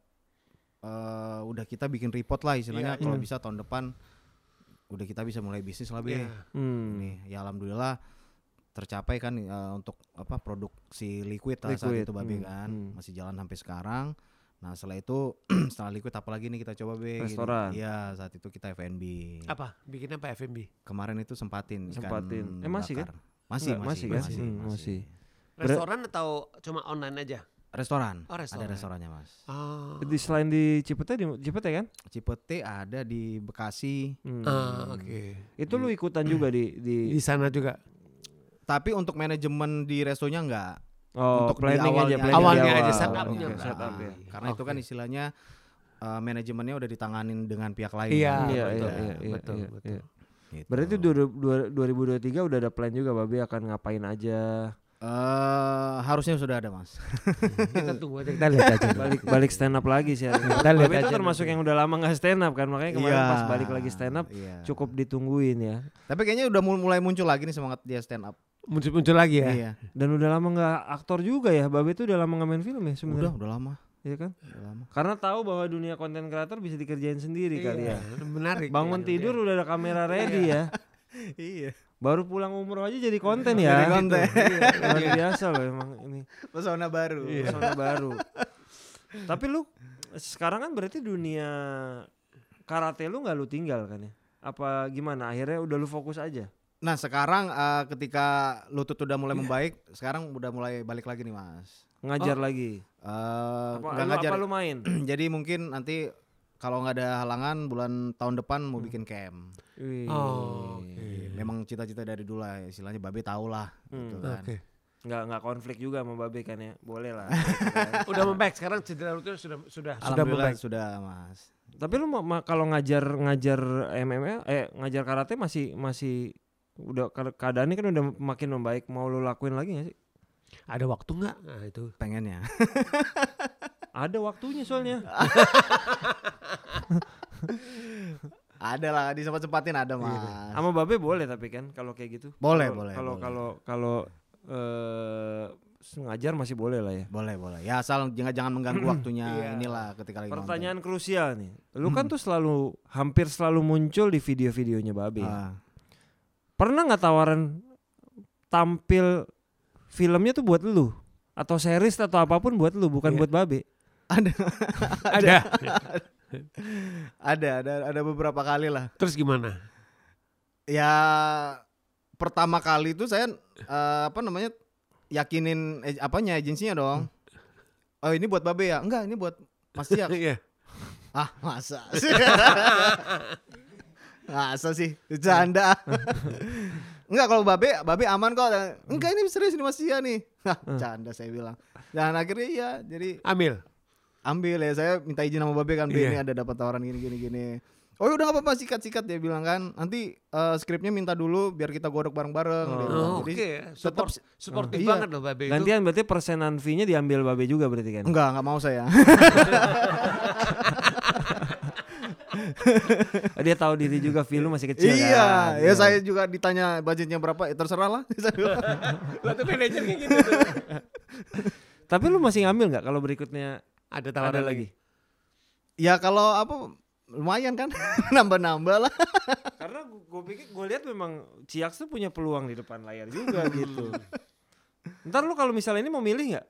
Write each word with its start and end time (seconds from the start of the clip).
eh 0.80 1.42
udah 1.44 1.66
kita 1.68 1.92
bikin 1.92 2.10
report 2.10 2.42
lah 2.48 2.56
istilahnya 2.56 2.96
Iya, 2.98 3.04
kalau 3.04 3.18
iya. 3.20 3.24
bisa 3.24 3.36
tahun 3.38 3.60
depan 3.60 3.92
udah 4.90 5.06
kita 5.06 5.22
bisa 5.28 5.44
mulai 5.44 5.62
bisnis 5.62 5.92
lah. 5.94 6.02
Iya. 6.02 6.32
Hmm. 6.56 6.98
Nih, 6.98 7.16
ya 7.30 7.46
alhamdulillah 7.46 8.00
tercapai 8.74 9.20
kan 9.20 9.36
eh, 9.36 9.72
untuk 9.76 10.00
apa 10.16 10.40
produksi 10.40 11.22
liquid 11.28 11.60
lah 11.60 11.76
saat 11.76 11.92
Liquid, 11.92 12.08
itu 12.08 12.14
babe 12.16 12.36
hmm, 12.40 12.46
kan 12.48 12.70
hmm. 12.72 12.90
masih 12.96 13.12
jalan 13.12 13.36
sampai 13.36 13.58
sekarang. 13.60 14.06
Nah 14.60 14.76
setelah 14.76 15.00
itu 15.00 15.36
setelah 15.72 15.92
liquid 15.92 16.12
apalagi 16.12 16.52
nih 16.52 16.60
kita 16.62 16.76
coba 16.76 17.00
be. 17.00 17.16
gini. 17.16 17.26
Restoran. 17.26 17.70
Iya 17.72 18.12
saat 18.14 18.36
itu 18.36 18.48
kita 18.48 18.76
F&B. 18.76 19.04
Apa? 19.48 19.80
Bikinnya 19.88 20.20
apa 20.20 20.36
FMB? 20.36 20.84
Kemarin 20.84 21.18
itu 21.20 21.34
sempatin. 21.34 21.88
ikan 21.90 21.96
Sempatin. 21.96 22.46
Eh, 22.60 22.72
masih 22.72 22.94
kan? 23.00 23.08
bakar. 23.08 23.18
Masih, 23.50 23.72
Enggak, 23.74 23.82
masih, 23.82 23.88
masih 23.90 24.08
kan? 24.08 24.22
masih, 24.22 24.38
Hmm, 24.38 24.58
masih. 24.62 24.68
masih. 24.70 25.00
Restoran 25.58 26.00
atau 26.06 26.28
cuma 26.62 26.80
online 26.86 27.18
aja? 27.24 27.40
Restoran. 27.70 28.26
Oh, 28.26 28.38
restoran. 28.38 28.66
Ada 28.66 28.74
restorannya 28.74 29.10
mas. 29.10 29.32
Oh. 29.46 30.02
Di 30.02 30.18
selain 30.18 30.50
di 30.50 30.82
Cipete 30.82 31.14
di 31.14 31.26
Cipete 31.38 31.70
kan? 31.70 31.86
Cipete 32.10 32.66
ada 32.66 33.06
di 33.06 33.38
Bekasi. 33.38 34.18
Hmm. 34.26 34.42
Ah, 34.42 34.90
oke. 34.94 35.22
Itu 35.54 35.78
lu 35.78 35.88
ikutan 35.88 36.26
juga 36.26 36.50
di 36.50 36.78
di 36.78 37.14
Di 37.14 37.22
sana 37.22 37.50
juga. 37.50 37.78
Tapi 38.66 38.94
untuk 38.94 39.18
manajemen 39.18 39.86
di 39.86 40.02
restonya 40.02 40.42
enggak. 40.42 40.78
Oh, 41.12 41.46
untuk 41.46 41.56
di 41.56 41.62
planning 41.62 41.82
aja, 41.82 41.90
awalnya 41.92 42.18
planning 42.18 42.30
di 42.30 42.38
Awalnya 42.38 42.64
awal. 42.66 42.80
aja, 42.80 42.92
setupnya 42.94 43.48
enggak. 43.48 43.64
setup 43.64 43.94
ya. 43.96 44.12
Karena 44.28 44.48
itu 44.50 44.64
kan 44.64 44.76
istilahnya 44.78 45.24
eh, 45.98 46.20
manajemennya 46.20 46.76
udah 46.76 46.90
ditanganin 46.90 47.40
dengan 47.44 47.70
pihak 47.72 47.92
lain. 47.92 48.12
Iya, 48.12 48.36
Iya, 48.46 48.48
iya, 48.48 48.64
betul, 48.66 48.90
iya, 48.90 49.14
iya, 49.20 49.34
betul, 49.34 49.56
iya, 49.56 49.68
betul. 49.70 49.90
iya. 49.90 50.02
Gitu. 50.50 50.66
Berarti 50.66 50.96
dua- 50.96 51.30
dua- 51.30 51.70
2023 51.70 52.42
udah 52.42 52.58
ada 52.58 52.70
plan 52.70 52.90
juga 52.90 53.14
Babe 53.14 53.38
akan 53.40 53.62
ngapain 53.70 54.02
aja. 54.02 54.74
Eh, 55.00 55.98
harusnya 56.02 56.36
sudah 56.36 56.58
ada 56.58 56.68
mas. 56.68 57.00
Kita 57.72 57.96
tunggu 57.96 58.20
aja 58.20 58.32
kita 58.32 58.48
lihat 58.48 58.68
aja. 58.76 58.88
balik 58.94 59.22
balik 59.24 59.48
stand 59.48 59.72
up 59.74 59.86
lagi 59.86 60.12
sih. 60.14 60.28
Kita 60.28 60.70
lihat 60.70 60.86
Babe 60.86 60.96
itu 60.98 61.06
aja 61.06 61.14
termasuk 61.14 61.46
yang 61.46 61.60
udah 61.60 61.72
lama 61.74 61.94
nggak 61.96 62.16
stand 62.16 62.42
up 62.42 62.52
kan 62.52 62.68
makanya 62.68 62.92
kemarin 62.94 63.16
Iya. 63.16 63.30
pas 63.30 63.42
balik 63.48 63.70
lagi 63.70 63.88
stand 63.88 64.16
up 64.16 64.28
Iya. 64.28 64.60
cukup 64.66 64.92
ditungguin 64.94 65.56
ya 65.58 65.78
Tapi 66.04 66.22
kayaknya 66.22 66.48
udah 66.48 66.60
mul- 66.60 66.82
mulai 66.82 67.00
muncul 67.00 67.24
lagi 67.24 67.44
nih 67.44 67.54
semangat 67.54 67.80
dia 67.82 68.00
stand 68.00 68.26
up. 68.26 68.36
Muncul-muncul 68.62 69.14
lagi 69.14 69.40
ya. 69.40 69.50
Iya. 69.50 69.72
dan 69.92 70.10
udah 70.12 70.30
lama 70.30 70.48
nggak 70.50 70.78
aktor 70.94 71.20
juga 71.20 71.50
ya 71.50 71.66
Babe 71.66 71.92
itu 71.92 72.04
udah 72.04 72.18
lama 72.18 72.34
nggak 72.36 72.50
main 72.50 72.62
film 72.62 72.82
ya 72.82 72.88
Udah, 72.88 72.98
sebenarnya 72.98 73.32
udah 73.34 73.50
lama. 73.50 73.74
Iya 74.00 74.16
kan 74.18 74.32
Udah 74.38 74.62
lama. 74.64 74.84
karena 74.90 75.14
tahu 75.16 75.40
bahwa 75.42 75.64
dunia 75.66 75.94
konten 75.94 76.24
kreator 76.26 76.58
bisa 76.58 76.76
dikerjain 76.76 77.18
sendiri 77.18 77.60
kali 77.60 77.84
ya 77.86 77.98
Menarik. 78.22 78.70
bangun 78.70 79.02
Iya, 79.02 79.08
tidur 79.10 79.34
udah 79.38 79.54
ada 79.54 79.66
kamera 79.66 80.04
ready 80.06 80.48
ya 80.48 80.72
iya. 81.36 81.72
baru 81.98 82.24
pulang 82.24 82.54
umroh 82.54 82.82
aja 82.82 82.96
jadi 82.96 83.18
konten 83.18 83.58
ya 83.58 83.76
Jadi 83.76 83.86
konten. 83.90 84.24
Iya, 84.24 84.72
luar 84.78 85.04
biasa 85.12 85.46
loh 85.50 85.64
emang 85.66 85.90
ini 86.06 86.20
Pesona 86.48 86.88
baru. 86.88 87.24
pesona 87.26 87.72
baru 87.74 88.12
tapi 89.26 89.46
lu 89.48 89.66
sekarang 90.12 90.62
kan 90.62 90.72
berarti 90.72 91.00
dunia 91.00 91.50
karate 92.64 93.04
lu 93.06 93.20
nggak 93.20 93.34
lu 93.34 93.46
tinggal 93.46 93.84
kan 93.84 94.00
ya 94.00 94.12
apa 94.40 94.88
gimana 94.88 95.28
akhirnya 95.28 95.60
udah 95.60 95.76
lu 95.76 95.84
fokus 95.86 96.16
aja 96.16 96.48
Nah 96.80 96.96
sekarang 96.96 97.48
eh, 97.48 97.84
ketika 97.88 98.28
lutut 98.70 98.96
udah 98.98 99.16
mulai 99.16 99.36
membaik, 99.36 99.74
sekarang 99.92 100.32
udah 100.32 100.48
mulai 100.50 100.82
balik 100.82 101.04
lagi 101.04 101.22
nih 101.22 101.34
mas. 101.34 101.88
ngajar 102.00 102.36
lagi 102.36 102.80
Eh, 103.00 103.72
apa, 103.76 103.84
nggak 103.90 104.06
lu, 104.06 104.12
ngajar. 104.14 104.30
apa 104.30 104.38
lu 104.38 104.48
main 104.48 104.78
Jadi 105.10 105.28
mungkin 105.28 105.68
nanti 105.70 106.08
kalau 106.56 106.80
nggak 106.80 106.96
ada 106.96 107.10
halangan 107.20 107.58
bulan 107.66 107.92
tahun 108.14 108.36
depan 108.38 108.60
mau 108.62 108.80
bikin 108.80 109.04
camp. 109.04 109.52
Wih. 109.76 110.08
Oh, 110.08 110.80
Memang 111.34 111.64
cita-cita 111.64 112.04
dari 112.04 112.22
dulu 112.22 112.40
lah, 112.40 112.60
istilahnya 112.62 112.98
babe 112.98 113.20
tau 113.20 113.46
lah. 113.46 113.68
Gitu 113.86 114.16
Hmm. 114.16 114.24
kan. 114.24 114.44
Oke. 114.44 114.58
nggak 115.00 115.22
nggak 115.26 115.42
konflik 115.42 115.78
juga 115.78 116.04
sama 116.04 116.16
babe 116.18 116.40
kan 116.42 116.60
ya 116.60 116.76
boleh 116.78 117.12
lah 117.14 117.32
Udah 118.12 118.24
membaik 118.26 118.52
sekarang 118.54 118.80
cedera 118.82 119.12
lutut 119.14 119.36
sudah 119.36 119.56
sudah 119.66 119.96
sudah 119.98 120.26
membaik. 120.26 120.56
sudah 120.56 121.00
mas. 121.00 121.56
tapi 121.72 121.96
lu 121.96 122.04
ma- 122.06 122.20
ma- 122.22 122.44
kalau 122.44 122.68
ngajar 122.68 123.08
ngajar 123.08 123.60
MMA 123.98 124.44
eh 124.44 124.68
ngajar 124.74 125.04
karate 125.06 125.34
masih 125.36 125.72
masih 125.74 126.36
udah 126.82 127.06
ke- 127.10 127.36
keadaannya 127.36 127.76
kan 127.76 127.86
udah 127.88 128.04
makin 128.16 128.50
membaik 128.52 128.88
mau 128.88 129.06
lu 129.06 129.20
lakuin 129.20 129.54
lagi 129.54 129.72
gak 129.74 129.88
sih 129.88 129.98
Ada 130.66 130.86
waktu 130.86 131.12
nggak? 131.14 131.36
Nah 131.40 131.62
itu. 131.64 131.84
Pengennya. 131.96 132.42
ada 133.96 134.18
waktunya 134.18 134.64
soalnya 134.64 135.04
ada 138.62 138.88
lah, 138.90 139.06
disempat-sempatin 139.12 139.72
ada 139.74 139.96
mas. 139.96 140.20
sama 140.52 140.70
babe 140.74 140.96
boleh 140.96 141.24
tapi 141.24 141.48
kan 141.48 141.72
kalau 141.72 141.92
kayak 141.92 142.20
gitu 142.20 142.28
Boleh, 142.38 142.68
Kalau- 142.68 142.78
boleh, 142.78 142.94
kalau 142.94 143.14
kalau 143.18 143.48
kalau 143.64 143.96
eh 144.46 145.46
ngajar 145.98 146.34
masih 146.34 146.54
boleh 146.54 146.80
lah 146.80 146.92
ya 146.94 147.06
Boleh 147.08 147.34
boleh. 147.34 147.60
Ya 147.62 147.80
asal 147.80 148.12
jangan 148.12 148.34
jangan 148.36 148.52
mengganggu 148.54 148.84
waktunya 148.94 149.26
Iya. 149.28 149.48
inilah 149.56 149.96
ketika 149.96 150.20
lagi 150.20 150.30
nonton. 150.30 150.44
pertanyaan 150.44 150.80
krusial 150.80 151.34
nih 151.34 151.56
lu 151.74 151.90
kan 151.90 152.06
tuh 152.06 152.18
selalu 152.18 152.76
hampir 152.90 153.26
selalu 153.26 153.60
muncul 153.62 154.08
di 154.08 154.20
video-videonya 154.20 154.92
babe 154.92 155.24
Ah. 155.24 155.56
Pernah 156.60 156.84
nggak 156.84 157.00
tawaran 157.00 157.64
tampil 158.52 159.24
filmnya 159.88 160.36
tuh 160.36 160.44
buat 160.44 160.60
lu 160.60 160.92
atau 161.32 161.56
series 161.56 161.96
atau 161.96 162.20
apa 162.20 162.36
pun 162.38 162.52
buat 162.54 162.76
lu 162.76 162.92
bukan 162.92 163.16
Iya. 163.16 163.20
buat 163.24 163.32
babe 163.32 163.64
ada 164.10 164.32
Ada. 165.18 165.38
ada 167.16 167.50
ada 167.64 167.74
ada 167.90 168.02
beberapa 168.04 168.42
kali 168.42 168.70
lah. 168.70 168.90
Terus 168.98 169.14
gimana? 169.14 169.58
Ya 170.66 170.92
pertama 172.18 172.60
kali 172.60 172.92
itu 172.92 173.06
saya 173.06 173.30
eh, 173.60 174.04
apa 174.06 174.20
namanya 174.20 174.50
yakinin 175.10 175.82
eh, 175.82 175.98
apanya 175.98 176.38
agensinya 176.38 176.78
dong. 176.78 177.00
Oh 178.02 178.12
ini 178.14 178.26
buat 178.26 178.42
babe 178.42 178.70
ya? 178.70 178.78
Enggak, 178.82 179.06
ini 179.10 179.16
buat 179.18 179.38
Mas. 179.74 179.90
Iya. 179.94 180.38
ah 181.10 181.30
masa 181.42 181.82
sih? 181.98 182.10
masa 184.30 184.70
sih? 184.72 184.94
Bercanda. 185.06 185.74
Enggak 187.06 187.26
kalau 187.26 187.42
babe, 187.42 187.74
babe 187.80 188.06
aman 188.06 188.32
kok. 188.32 188.50
Enggak 188.86 189.10
ini 189.12 189.26
serius 189.26 189.52
ini 189.52 189.62
Mas 189.62 189.76
Siak 189.76 190.00
nih. 190.00 190.22
Canda 190.76 191.10
saya 191.10 191.28
bilang. 191.28 191.58
Dan 191.90 192.14
akhirnya 192.14 192.46
iya, 192.46 192.70
jadi 192.80 193.18
Ambil. 193.24 193.66
ambil 194.22 194.60
ya 194.60 194.74
saya 194.74 194.94
minta 195.00 195.24
izin 195.24 195.40
sama 195.40 195.56
babe 195.56 195.74
kan 195.74 195.88
Be, 195.88 195.96
Iya. 195.98 196.08
ini 196.08 196.20
ada 196.20 196.34
dapat 196.36 196.54
tawaran 196.54 196.80
gini 196.80 197.00
gini 197.00 197.18
gini 197.18 197.46
oh 197.96 198.06
ya 198.06 198.14
udah 198.14 198.26
nggak 198.28 198.36
apa-apa 198.38 198.52
sikat 198.54 198.80
sikat 198.80 199.04
dia 199.04 199.16
bilang 199.16 199.42
kan 199.42 199.72
nanti 199.74 200.12
eh, 200.12 200.56
skripnya 200.56 200.88
minta 200.90 201.12
dulu 201.14 201.50
biar 201.50 201.68
kita 201.70 201.88
godok 201.88 202.12
bareng 202.12 202.30
bareng 202.30 202.68
Oh, 202.70 203.24
jadi 203.24 203.32
Oke, 203.32 203.50
support, 203.74 204.12
suportif 204.36 204.76
Iya. 204.78 204.88
banget 204.90 205.08
loh 205.10 205.20
Babe 205.20 205.48
itu. 205.48 205.52
gantian 205.52 205.82
berarti 205.82 206.04
persenan 206.04 206.56
fee-nya 206.58 206.84
diambil 206.84 207.24
babe 207.26 207.44
juga 207.44 207.66
berarti 207.66 207.92
kan 207.94 208.04
enggak 208.06 208.28
nggak 208.30 208.46
mau 208.46 208.60
saya 208.60 208.86
dia 213.46 213.56
tahu 213.56 213.74
diri 213.80 213.98
juga 214.00 214.22
film 214.24 214.54
masih 214.54 214.74
kecil 214.76 214.92
iya 214.92 215.56
kan. 215.58 215.64
ya 215.64 215.74
saya 215.76 215.98
juga 216.00 216.26
ditanya 216.26 216.80
budgetnya 216.80 217.18
berapa 217.18 217.50
ya 217.50 217.56
terserah 217.56 217.90
lah. 217.90 218.04
Tuh 219.38 219.46
manajer 219.46 219.82
kayak 219.84 220.00
gitu. 220.06 220.18
Tuh. 220.18 220.42
tapi 221.90 222.06
lu 222.08 222.22
masih 222.22 222.46
ngambil 222.46 222.66
nggak 222.78 222.84
kalau 222.86 223.00
berikutnya 223.02 223.62
Ada 223.90 224.10
ada 224.10 224.10
tawaran 224.14 224.44
lagi? 224.46 224.70
lagi. 224.70 225.78
ya 225.80 225.98
kalau 225.98 226.38
apa 226.38 226.76
lumayan 227.10 227.58
kan. 227.58 227.74
Nambah 228.14 228.38
nambah 228.38 228.78
lah. 228.86 228.94
Karena 229.58 229.82
gue 229.90 230.22
pikir 230.30 230.46
gue 230.54 230.66
lihat 230.70 230.84
memang 230.86 231.26
Ciaks 231.50 231.82
tuh 231.82 231.90
punya 231.90 232.14
peluang 232.14 232.46
di 232.46 232.54
depan 232.54 232.86
layar 232.86 233.10
juga 233.10 233.50
gitu. 233.50 233.90
Ntar 235.10 235.26
lu 235.26 235.34
kalau 235.34 235.50
misalnya 235.50 235.82
ini 235.82 235.90
mau 235.90 236.06
milih 236.06 236.38
nggak 236.38 236.48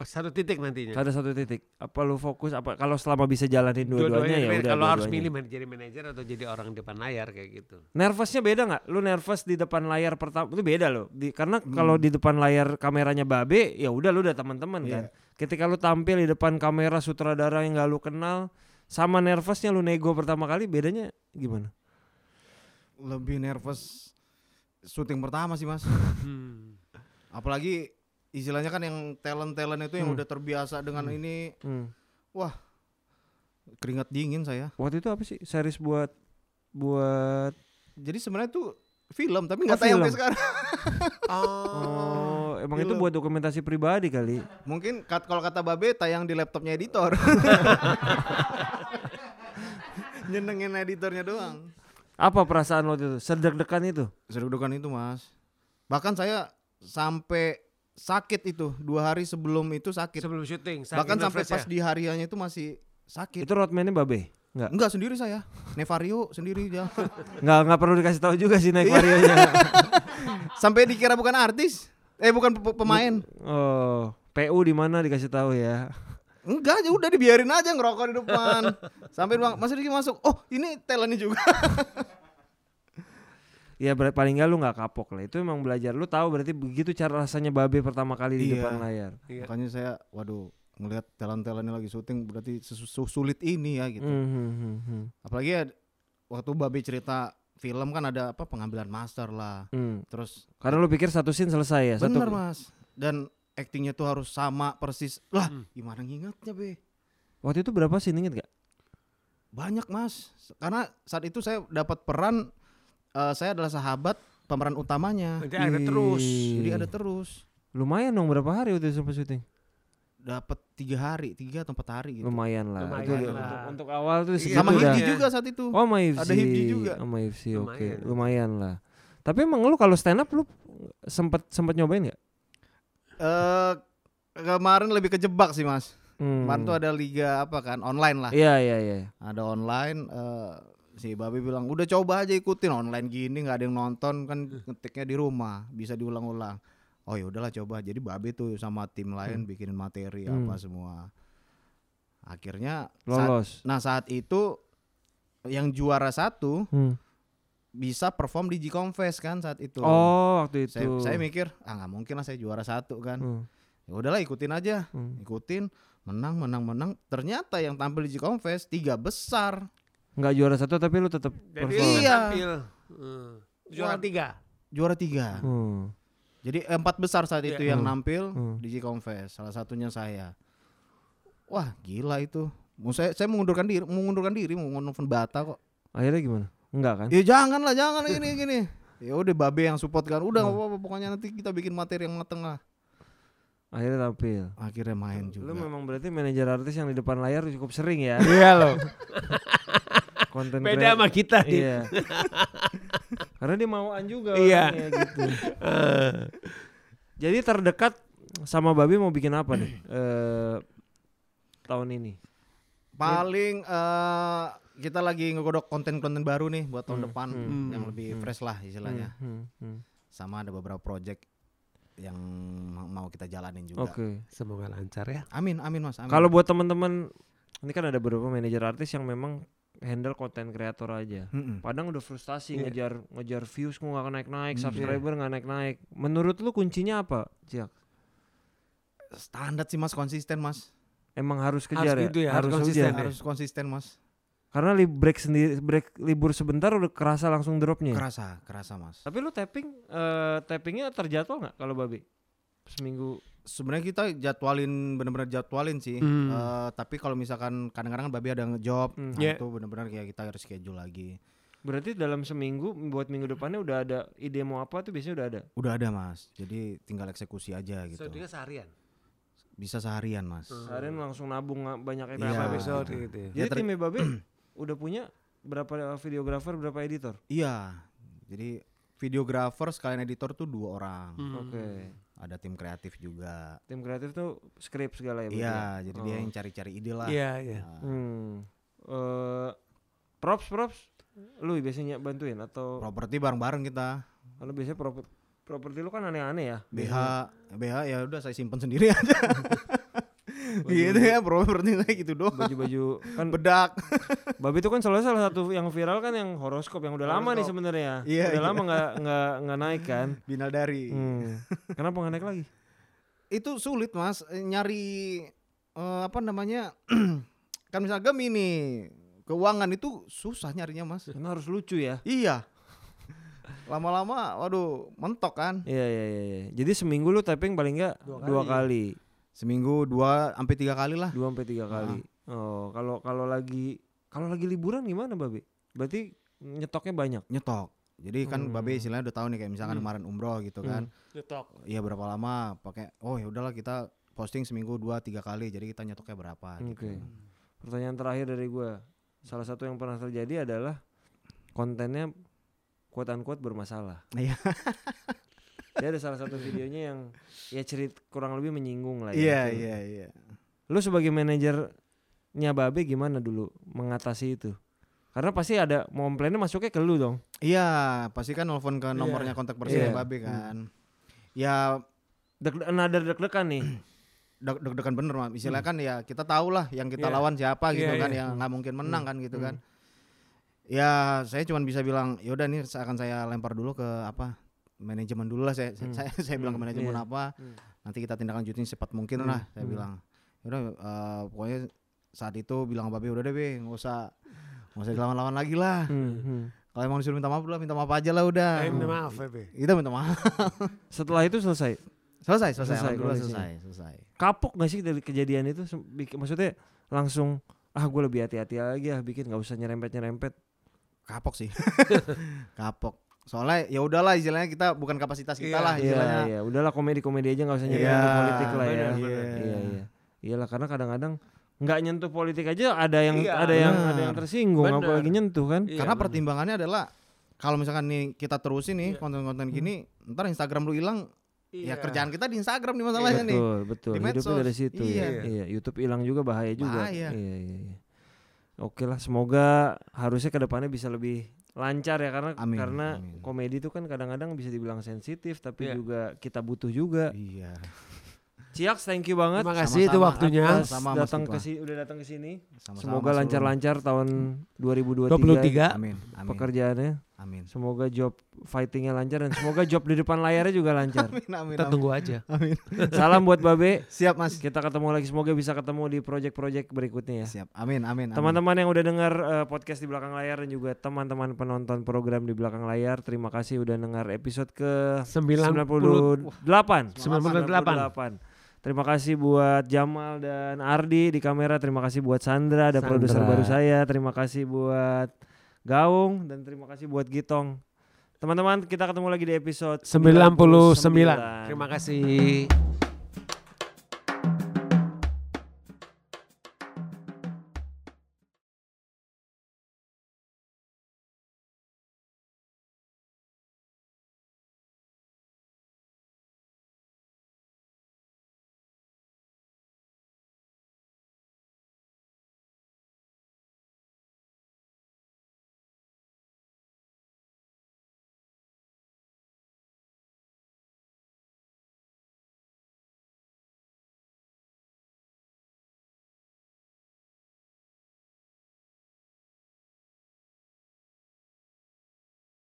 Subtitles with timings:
[0.00, 0.94] satu titik nantinya.
[0.94, 4.86] ada satu titik apa lu fokus apa kalau selama bisa jalanin dua-duanya ya udah Kalau
[4.86, 5.30] harus dua-duanya.
[5.34, 7.76] milih jadi manajer atau jadi orang depan layar kayak gitu.
[7.92, 8.82] Nervousnya beda nggak?
[8.86, 11.10] Lu nervous di depan layar pertama itu beda loh.
[11.10, 11.72] Di, karena Hmm.
[11.72, 15.04] kalau di depan layar kameranya babe, ya udah lu udah teman-teman kan.
[15.06, 15.34] Iya.
[15.34, 18.50] Ketika lu tampil di depan kamera sutradara yang gak lu kenal,
[18.86, 21.74] sama nervousnya lu nego pertama kali bedanya gimana?
[22.98, 24.10] lebih nervous
[24.82, 25.86] syuting pertama sih mas
[26.18, 26.74] Hmm.
[27.30, 27.94] apalagi
[28.38, 30.16] istilahnya kan yang talent talent itu yang Hmm.
[30.16, 31.90] udah terbiasa dengan ini Hmm.
[33.78, 36.08] keringat dingin saya Waktu itu apa sih series buat
[36.70, 37.52] buat
[37.94, 38.78] Jadi sebenarnya tuh
[39.10, 40.38] film tapi Oh, nggak tayang sampai sekarang.
[41.34, 43.00] oh emang itu Film.
[43.00, 44.38] buat dokumentasi pribadi kali.
[44.62, 47.10] Mungkin kat, kalau kata Babe tayang di laptopnya editor.
[50.28, 51.72] Nyenengin editornya doang.
[52.14, 53.16] Apa perasaan lo itu?
[53.16, 54.04] Sedek-dekan itu?
[54.28, 55.30] Sedudukan itu mas.
[55.88, 57.56] Bahkan saya sampai
[57.98, 60.22] sakit itu dua hari sebelum itu sakit.
[60.22, 60.86] Sebelum syuting.
[60.86, 61.50] Bahkan sampai ya?
[61.50, 63.42] pas di hariannya itu masih sakit.
[63.42, 64.30] Itu roadman-nya babe?
[64.54, 64.70] Enggak.
[64.72, 65.42] Enggak sendiri saya.
[65.74, 66.86] Nevario sendiri dia.
[67.42, 68.94] Enggak enggak perlu dikasih tahu juga sih naik Iya.
[68.94, 69.36] varionya.
[70.62, 71.90] sampai dikira bukan artis.
[72.18, 73.22] Eh bukan pe- pemain.
[73.42, 75.90] oh, PU di mana dikasih tahu ya.
[76.42, 78.62] Enggak, ya udah dibiarin aja ngerokok di depan.
[79.16, 80.16] Sampai bilang, Mas Riki masuk.
[80.24, 81.36] Oh, ini talentnya juga.
[83.78, 85.22] Ya ber- paling enggak lu nggak kapok lah.
[85.22, 85.94] Itu emang belajar.
[85.94, 88.54] Lu tahu berarti begitu cara rasanya babe pertama kali di Iya.
[88.58, 89.12] depan layar.
[89.30, 89.42] Iya.
[89.46, 92.58] Makanya saya, waduh, ngelihat talent-talentnya lagi syuting berarti
[93.06, 94.02] sulit ini ya gitu.
[94.02, 95.02] Hmm, hmm.
[95.22, 95.62] Apalagi ya
[96.26, 99.66] waktu Babe cerita film kan ada apa pengambilan master lah.
[99.70, 100.02] Hmm.
[100.06, 101.96] Terus Karena lu pikir satu scene selesai ya.
[101.98, 102.14] Satu.
[102.14, 102.70] bener Mas.
[102.94, 105.22] Dan aktingnya tuh harus sama persis.
[105.30, 105.66] Lah, Hmm.
[105.70, 106.78] gimana ngingetnya, Be?
[107.42, 108.50] Waktu itu berapa scene inget gak?
[109.48, 110.30] Banyak, Mas.
[110.58, 112.50] Karena saat itu saya dapat peran
[113.12, 115.40] eh, saya adalah sahabat pemeran utamanya.
[115.44, 116.24] Jadi ada terus.
[116.58, 117.44] Jadi ada terus.
[117.76, 119.42] Lumayan dong berapa hari waktu itu sampai syuting?
[120.18, 122.26] Dapat tiga hari, tiga atau empat hari gitu.
[122.26, 122.84] Lumayan lah.
[122.84, 123.28] Lumayan Itu lah.
[123.28, 124.92] untuk, untuk awal tuh Iya, segitu Sama udah.
[124.92, 125.64] Hibdi juga saat itu.
[125.70, 126.20] Oh sama Ifsi.
[126.20, 126.92] Ada Hibdi juga.
[126.98, 127.64] Sama Ifsi oke.
[127.64, 127.98] Lumayan.
[128.02, 128.74] Lumayan lah.
[129.22, 130.42] Tapi emang lu kalau stand up lu
[131.06, 132.18] sempet sempet nyobain nggak?
[133.18, 133.72] Eh
[134.38, 135.94] kemarin lebih kejebak sih mas.
[136.18, 136.44] Hmm.
[136.48, 138.30] Kemarin tuh ada liga apa kan online lah.
[138.34, 138.98] Iya iya iya.
[139.22, 140.08] Ada online.
[140.08, 140.52] eh
[140.98, 145.04] si Babi bilang udah coba aja ikutin online gini nggak ada yang nonton kan ngetiknya
[145.04, 146.58] di rumah bisa diulang-ulang.
[147.04, 147.80] Oh ya udahlah coba.
[147.80, 150.44] Jadi Babi tuh sama tim lain bikinin materi Hmm.
[150.44, 151.08] apa semua.
[152.22, 153.48] Akhirnya saat- Lolos.
[153.62, 154.60] nah saat itu
[155.44, 157.00] yang juara satu Hmm.
[157.70, 159.80] bisa perform di G-Confest kan saat itu.
[159.80, 160.76] Oh waktu itu.
[160.76, 163.18] saya, saya mikir ah nggak mungkin lah saya juara satu kan.
[163.18, 163.42] Hmm.
[163.88, 164.84] Ya udahlah ikutin aja.
[164.90, 165.16] Hmm.
[165.18, 165.72] ikutin
[166.04, 169.68] menang menang menang ternyata yang tampil di G-Confest tiga besar
[170.18, 171.78] Nggak juara satu tapi lu tetap Jadi perform.
[171.86, 172.10] lu Iya.
[172.12, 172.50] tampil.
[172.90, 173.30] Hmm.
[173.68, 174.26] Juara tiga.
[174.68, 175.88] juara tiga Hmm.
[176.38, 177.72] jadi empat besar saat itu Iya.
[177.72, 177.88] yang Hmm.
[177.90, 178.56] nampil Hmm.
[178.58, 180.36] di G-Confest salah satunya saya
[181.46, 185.58] wah gila itu mau saya saya mengundurkan diri mengundurkan diri mau nelfon bata kok
[185.90, 186.46] Akhirnya gimana?
[186.68, 187.08] Enggak kan?
[187.08, 188.58] ya jangan lah jangan gini gini
[189.00, 192.14] ya udah babe yang support kan udah nggak apa-apa pokoknya nanti kita bikin materi yang
[192.14, 192.60] mateng lah
[193.68, 194.48] Akhirnya tampil.
[194.54, 198.16] akhirnya main juga Lu memang berarti manajer artis yang di depan layar cukup sering ya.
[198.18, 198.76] Iya loh.
[200.38, 200.94] Konten Beda kreator.
[200.94, 201.58] sama kita nih.
[201.58, 201.78] Iya.
[203.38, 204.64] Karena dia mauan juga Iya.
[204.70, 205.20] orangnya gitu.
[207.18, 207.94] Jadi terdekat
[208.44, 209.72] sama Babi mau bikin apa nih?
[209.90, 210.56] eh
[211.64, 212.12] tahun ini.
[212.94, 214.46] paling eh
[214.76, 218.20] kita lagi ngegodok konten-konten baru nih buat tahun Hmm, depan hmm, yang hmm, lebih hmm.
[218.20, 221.22] fresh lah istilahnya Hmm, hmm, sama ada beberapa project
[221.94, 222.14] yang
[222.68, 223.86] ma- mau kita jalanin juga.
[223.86, 224.22] Oke.
[224.28, 225.22] Semoga lancar ya.
[225.30, 225.98] Amin, amin mas.
[225.98, 226.06] Amin.
[226.08, 227.10] Kalau buat teman-teman
[227.58, 229.42] ini kan ada beberapa manajer artis yang memang
[229.78, 231.30] handle konten kreator aja.
[231.30, 231.60] Mm-mm.
[231.60, 232.62] Padang udah frustasi Iya.
[232.64, 235.76] ngejar ngejar views kok nggak naik-naik, Hmm, subscriber nggak naik-naik.
[235.90, 237.70] Menurut lu kuncinya apa, Ciak?
[239.10, 240.68] standar sih mas konsisten mas,
[241.12, 242.94] Emang harus kejar gitu ya, harus Harus konsisten ya.
[242.94, 243.86] harus konsisten mas.
[244.48, 247.92] Karena li break sendiri break libur sebentar udah kerasa langsung dropnya.
[247.92, 247.96] ya?
[247.96, 249.02] Kerasa, kerasa mas.
[249.02, 252.00] Tapi lu tapping eh tappingnya terjadwal nggak kalau babi?
[252.66, 253.18] Seminggu.
[253.48, 255.96] Sebenarnya kita jadwalin bener-bener jadwalin sih.
[255.96, 256.28] Hmm.
[256.28, 259.16] Eh, tapi kalau misalkan kadang-kadang kan babi ada ngejob, Hmm.
[259.16, 259.34] nah Yeah.
[259.34, 261.16] itu bener-bener kayak kita harus schedule lagi.
[261.58, 265.40] Berarti dalam seminggu buat minggu depannya udah ada ide mau apa tuh biasanya udah ada.
[265.54, 267.98] Udah ada mas, jadi tinggal eksekusi aja gitu.
[267.98, 268.68] Syutingnya seharian.
[269.52, 270.46] Bisa seharian mas.
[270.46, 272.14] Seharian langsung nabung banyak.
[272.14, 272.86] Berapa episode.
[272.86, 273.28] episode gitu ya.
[273.34, 273.98] Jadi Ya, timnya babi
[274.54, 275.02] udah punya
[275.40, 277.14] berapa videografer, berapa editor?
[277.26, 277.74] Iya,
[278.26, 278.62] jadi
[278.98, 281.10] videografer sekalian editor tuh dua orang.
[281.14, 281.34] Hmm.
[281.42, 281.66] Oke.
[282.18, 283.62] Ada tim kreatif juga.
[283.64, 285.30] Tim kreatif tuh skrip segala ya.
[285.30, 285.60] Iya, ya?
[285.86, 286.20] jadi dia Oh.
[286.20, 287.06] yang cari-cari ide lah.
[287.06, 287.60] Iya, iya.
[287.62, 288.30] Nah, Hmm.
[288.80, 289.50] Eh,
[290.18, 290.78] props props
[291.40, 294.02] lu biasanya bantuin atau properti bareng-bareng kita.
[294.38, 295.02] kalau biasanya prop
[295.42, 296.94] properti lu kan aneh-aneh ya BH,
[297.52, 299.16] BH ya udah saya simpen sendiri aja.
[300.64, 302.34] gitu ya, properti saya gitu doang.
[302.34, 303.70] baju-baju kan Bedak.
[304.36, 307.40] babi itu kan salah salah satu yang viral kan yang horoskop yang udah lama nih
[307.40, 307.48] Horoskop.
[307.48, 308.44] sebenarnya Iya, udah iya.
[308.44, 310.84] lama nggak nggak nggak naik kan Binaldari.
[310.88, 311.24] hmm.
[311.72, 312.44] kenapa nggak naik lagi
[313.28, 315.20] Itu sulit, Mas, eh, nyari
[315.70, 316.72] eh, apa namanya?
[317.70, 318.88] kan misalnya Gemini,
[319.22, 321.04] keuangan itu susah nyarinya, Mas.
[321.06, 322.48] karena harus lucu ya Iya.
[323.66, 325.60] Lama-lama waduh mentok kan.
[325.64, 326.40] iya iya iya iya.
[326.54, 328.96] jadi seminggu lu tapping paling nggak Dua dua kali.
[329.38, 331.14] Seminggu dua sampai tiga kali lah.
[331.14, 333.78] dua sampai tiga kali oh kalau kalau lagi
[334.10, 335.38] kalau lagi liburan gimana babi
[335.70, 336.10] berarti
[336.42, 337.70] nyetoknya banyak Nyetok.
[337.98, 338.54] Jadi kan Hmm.
[338.54, 339.82] Babe istilahnya udah tahu nih kayak misalkan Hmm.
[339.82, 340.86] kemarin umroh gitu kan.
[341.14, 341.66] Nyetok.
[341.66, 345.82] Iya berapa lama pakai oh ya udahlah kita posting seminggu dua tiga kali jadi kita
[345.82, 346.74] nyetoknya berapa Oke.
[346.74, 346.86] gitu.
[347.58, 348.70] Pertanyaan terakhir dari gue,
[349.22, 350.78] salah satu yang pernah terjadi adalah
[351.50, 352.10] kontennya
[352.94, 354.02] unquote bermasalah.
[354.14, 354.34] Iya.
[355.78, 356.98] Dia ada salah satu videonya yang
[357.48, 359.14] ya cerit kurang lebih menyinggung lah.
[359.14, 359.54] Iya ya.
[359.54, 360.06] iya iya.
[360.66, 364.50] Lu sebagai manajernya Babe gimana dulu mengatasi itu?
[365.14, 367.22] Karena pasti ada komplainnya masuknya ke lu dong.
[367.38, 367.66] Iya
[368.10, 369.94] pasti kan nelfon ke nomornya kontak person Iya.
[369.94, 370.66] Babe kan.
[371.32, 371.78] Ya
[372.38, 373.62] Deg another deg-degan nih.
[374.46, 375.30] deg- deg-degan bener mah.
[375.30, 377.14] Istilahnya kan ya kita tahu lah yang kita Iya.
[377.14, 378.18] lawan siapa gitu Iya, kan iya.
[378.22, 379.10] yang nggak mungkin menang Hmm.
[379.10, 379.46] kan gitu Hmm.
[379.46, 379.54] kan.
[380.68, 380.90] Ya
[381.24, 384.36] saya cuma bisa bilang yaudah nih akan saya lempar dulu ke apa
[384.78, 385.90] manajemen dulu lah saya Hmm.
[385.90, 387.02] saya, saya bilang ke Hmm, manajemen iya.
[387.02, 387.54] apa Hmm.
[387.82, 389.70] nanti kita tindak lanjutin secepat mungkin Hmm, lah saya hmm.
[389.70, 389.92] bilang
[390.40, 391.58] yaudah eh, pokoknya
[392.10, 394.08] saat itu bilang ke Babe udah deh be nggak usah
[394.72, 396.42] nggak usah dilawan-lawan lagi lah Hmm, hmm.
[396.70, 399.26] kalau emang disuruh minta maaf lah minta maaf aja lah udah Eh, minta maaf ya,
[399.26, 399.50] Be.
[399.52, 400.14] kita minta maaf
[400.96, 401.74] Setelah itu selesai.
[402.20, 403.38] selesai selesai, Selesai alhamdulillah kondisinya.
[403.40, 405.62] selesai selesai Kapok gak sih dari kejadian itu?
[406.12, 406.58] Maksudnya
[406.88, 407.38] langsung
[407.70, 410.34] ah gue lebih hati-hati lagi ah bikin nggak usah nyerempet-nyerempet.
[411.04, 411.48] kapok sih
[412.58, 416.20] kapok Soalnya ya udahlah istilahnya kita bukan kapasitas kita Iya, lah Iya, istilahnya.
[416.24, 416.38] iya.
[416.40, 418.72] Udahlah komedi-komedi aja nggak usah nyari Iya, politik lah ya.
[418.72, 418.92] benar.
[418.96, 419.84] Iya, iya.
[420.18, 421.12] Iyalah karena kadang-kadang
[421.58, 423.92] nggak nyentuh politik aja ada yang Iya, ada yang benar.
[423.92, 424.80] ada yang tersinggung Benar.
[424.80, 425.62] apalagi nyentuh kan.
[425.66, 426.88] Iya, Karena pertimbangannya adalah
[427.36, 428.98] kalau misalkan nih kita terusin nih Iya.
[428.98, 429.74] konten-konten gini,
[430.06, 431.12] ntar Instagram lu hilang,
[431.50, 431.74] ya Iya.
[431.76, 433.36] kerjaan kita di Instagram nih masalahnya nih.
[433.36, 433.92] betul, betul.
[433.92, 435.04] Di Hidupnya dari situ Iya.
[435.04, 435.22] ya.
[435.22, 436.80] Iya, YouTube hilang juga bahaya juga.
[436.80, 437.12] Bahaya.
[437.12, 437.76] Iya, iya, iya.
[438.56, 439.46] Oke lah, semoga
[439.92, 443.18] harusnya ke depannya bisa lebih lancar ya karena Amin, karena amin.
[443.18, 445.74] komedi itu kan kadang-kadang bisa dibilang sensitif tapi Iya.
[445.74, 447.10] juga kita butuh juga.
[447.10, 447.50] Iya.
[448.58, 449.46] Ciaks, thank you banget.
[449.46, 450.66] Terima kasih itu waktunya.
[450.66, 452.42] Sama, datang ke sini udah datang ke sini.
[452.58, 454.06] Sama-sama, Semoga lancar-lancar tahun
[454.58, 455.78] 2023 23.
[455.78, 455.94] Amin.
[456.18, 456.28] Amin.
[456.34, 456.90] pekerjaannya.
[457.18, 457.46] Amin.
[457.46, 458.18] Semoga job
[458.50, 461.06] fightingnya lancar dan semoga job di depan layarnya juga lancar.
[461.10, 461.30] Amin.
[461.30, 461.54] Amin.
[461.54, 461.74] Kita amin.
[461.74, 462.26] tunggu aja.
[462.26, 462.58] Amin.
[462.90, 463.86] Salam buat Babe.
[463.86, 464.42] Siap Mas.
[464.42, 467.26] Kita ketemu lagi semoga bisa ketemu di project-project berikutnya ya.
[467.30, 467.54] Siap.
[467.54, 467.86] Amin.
[467.86, 468.10] Amin.
[468.10, 468.18] amin.
[468.18, 472.34] Teman-teman yang udah dengar eh, podcast di belakang layar dan juga teman-teman penonton program di
[472.34, 476.98] belakang layar, terima kasih udah dengar episode ke 90 98.
[476.98, 478.27] 98.
[478.68, 481.56] Terima kasih buat Jamal dan Ardi di kamera.
[481.56, 483.80] Terima kasih buat Sandra, ada produser baru saya.
[483.88, 485.08] Terima kasih buat
[485.64, 487.56] Gaung dan terima kasih buat Gitong.
[488.20, 490.76] Teman-teman, kita ketemu lagi di episode 99.
[490.76, 491.48] 99.
[491.48, 492.44] Terima kasih.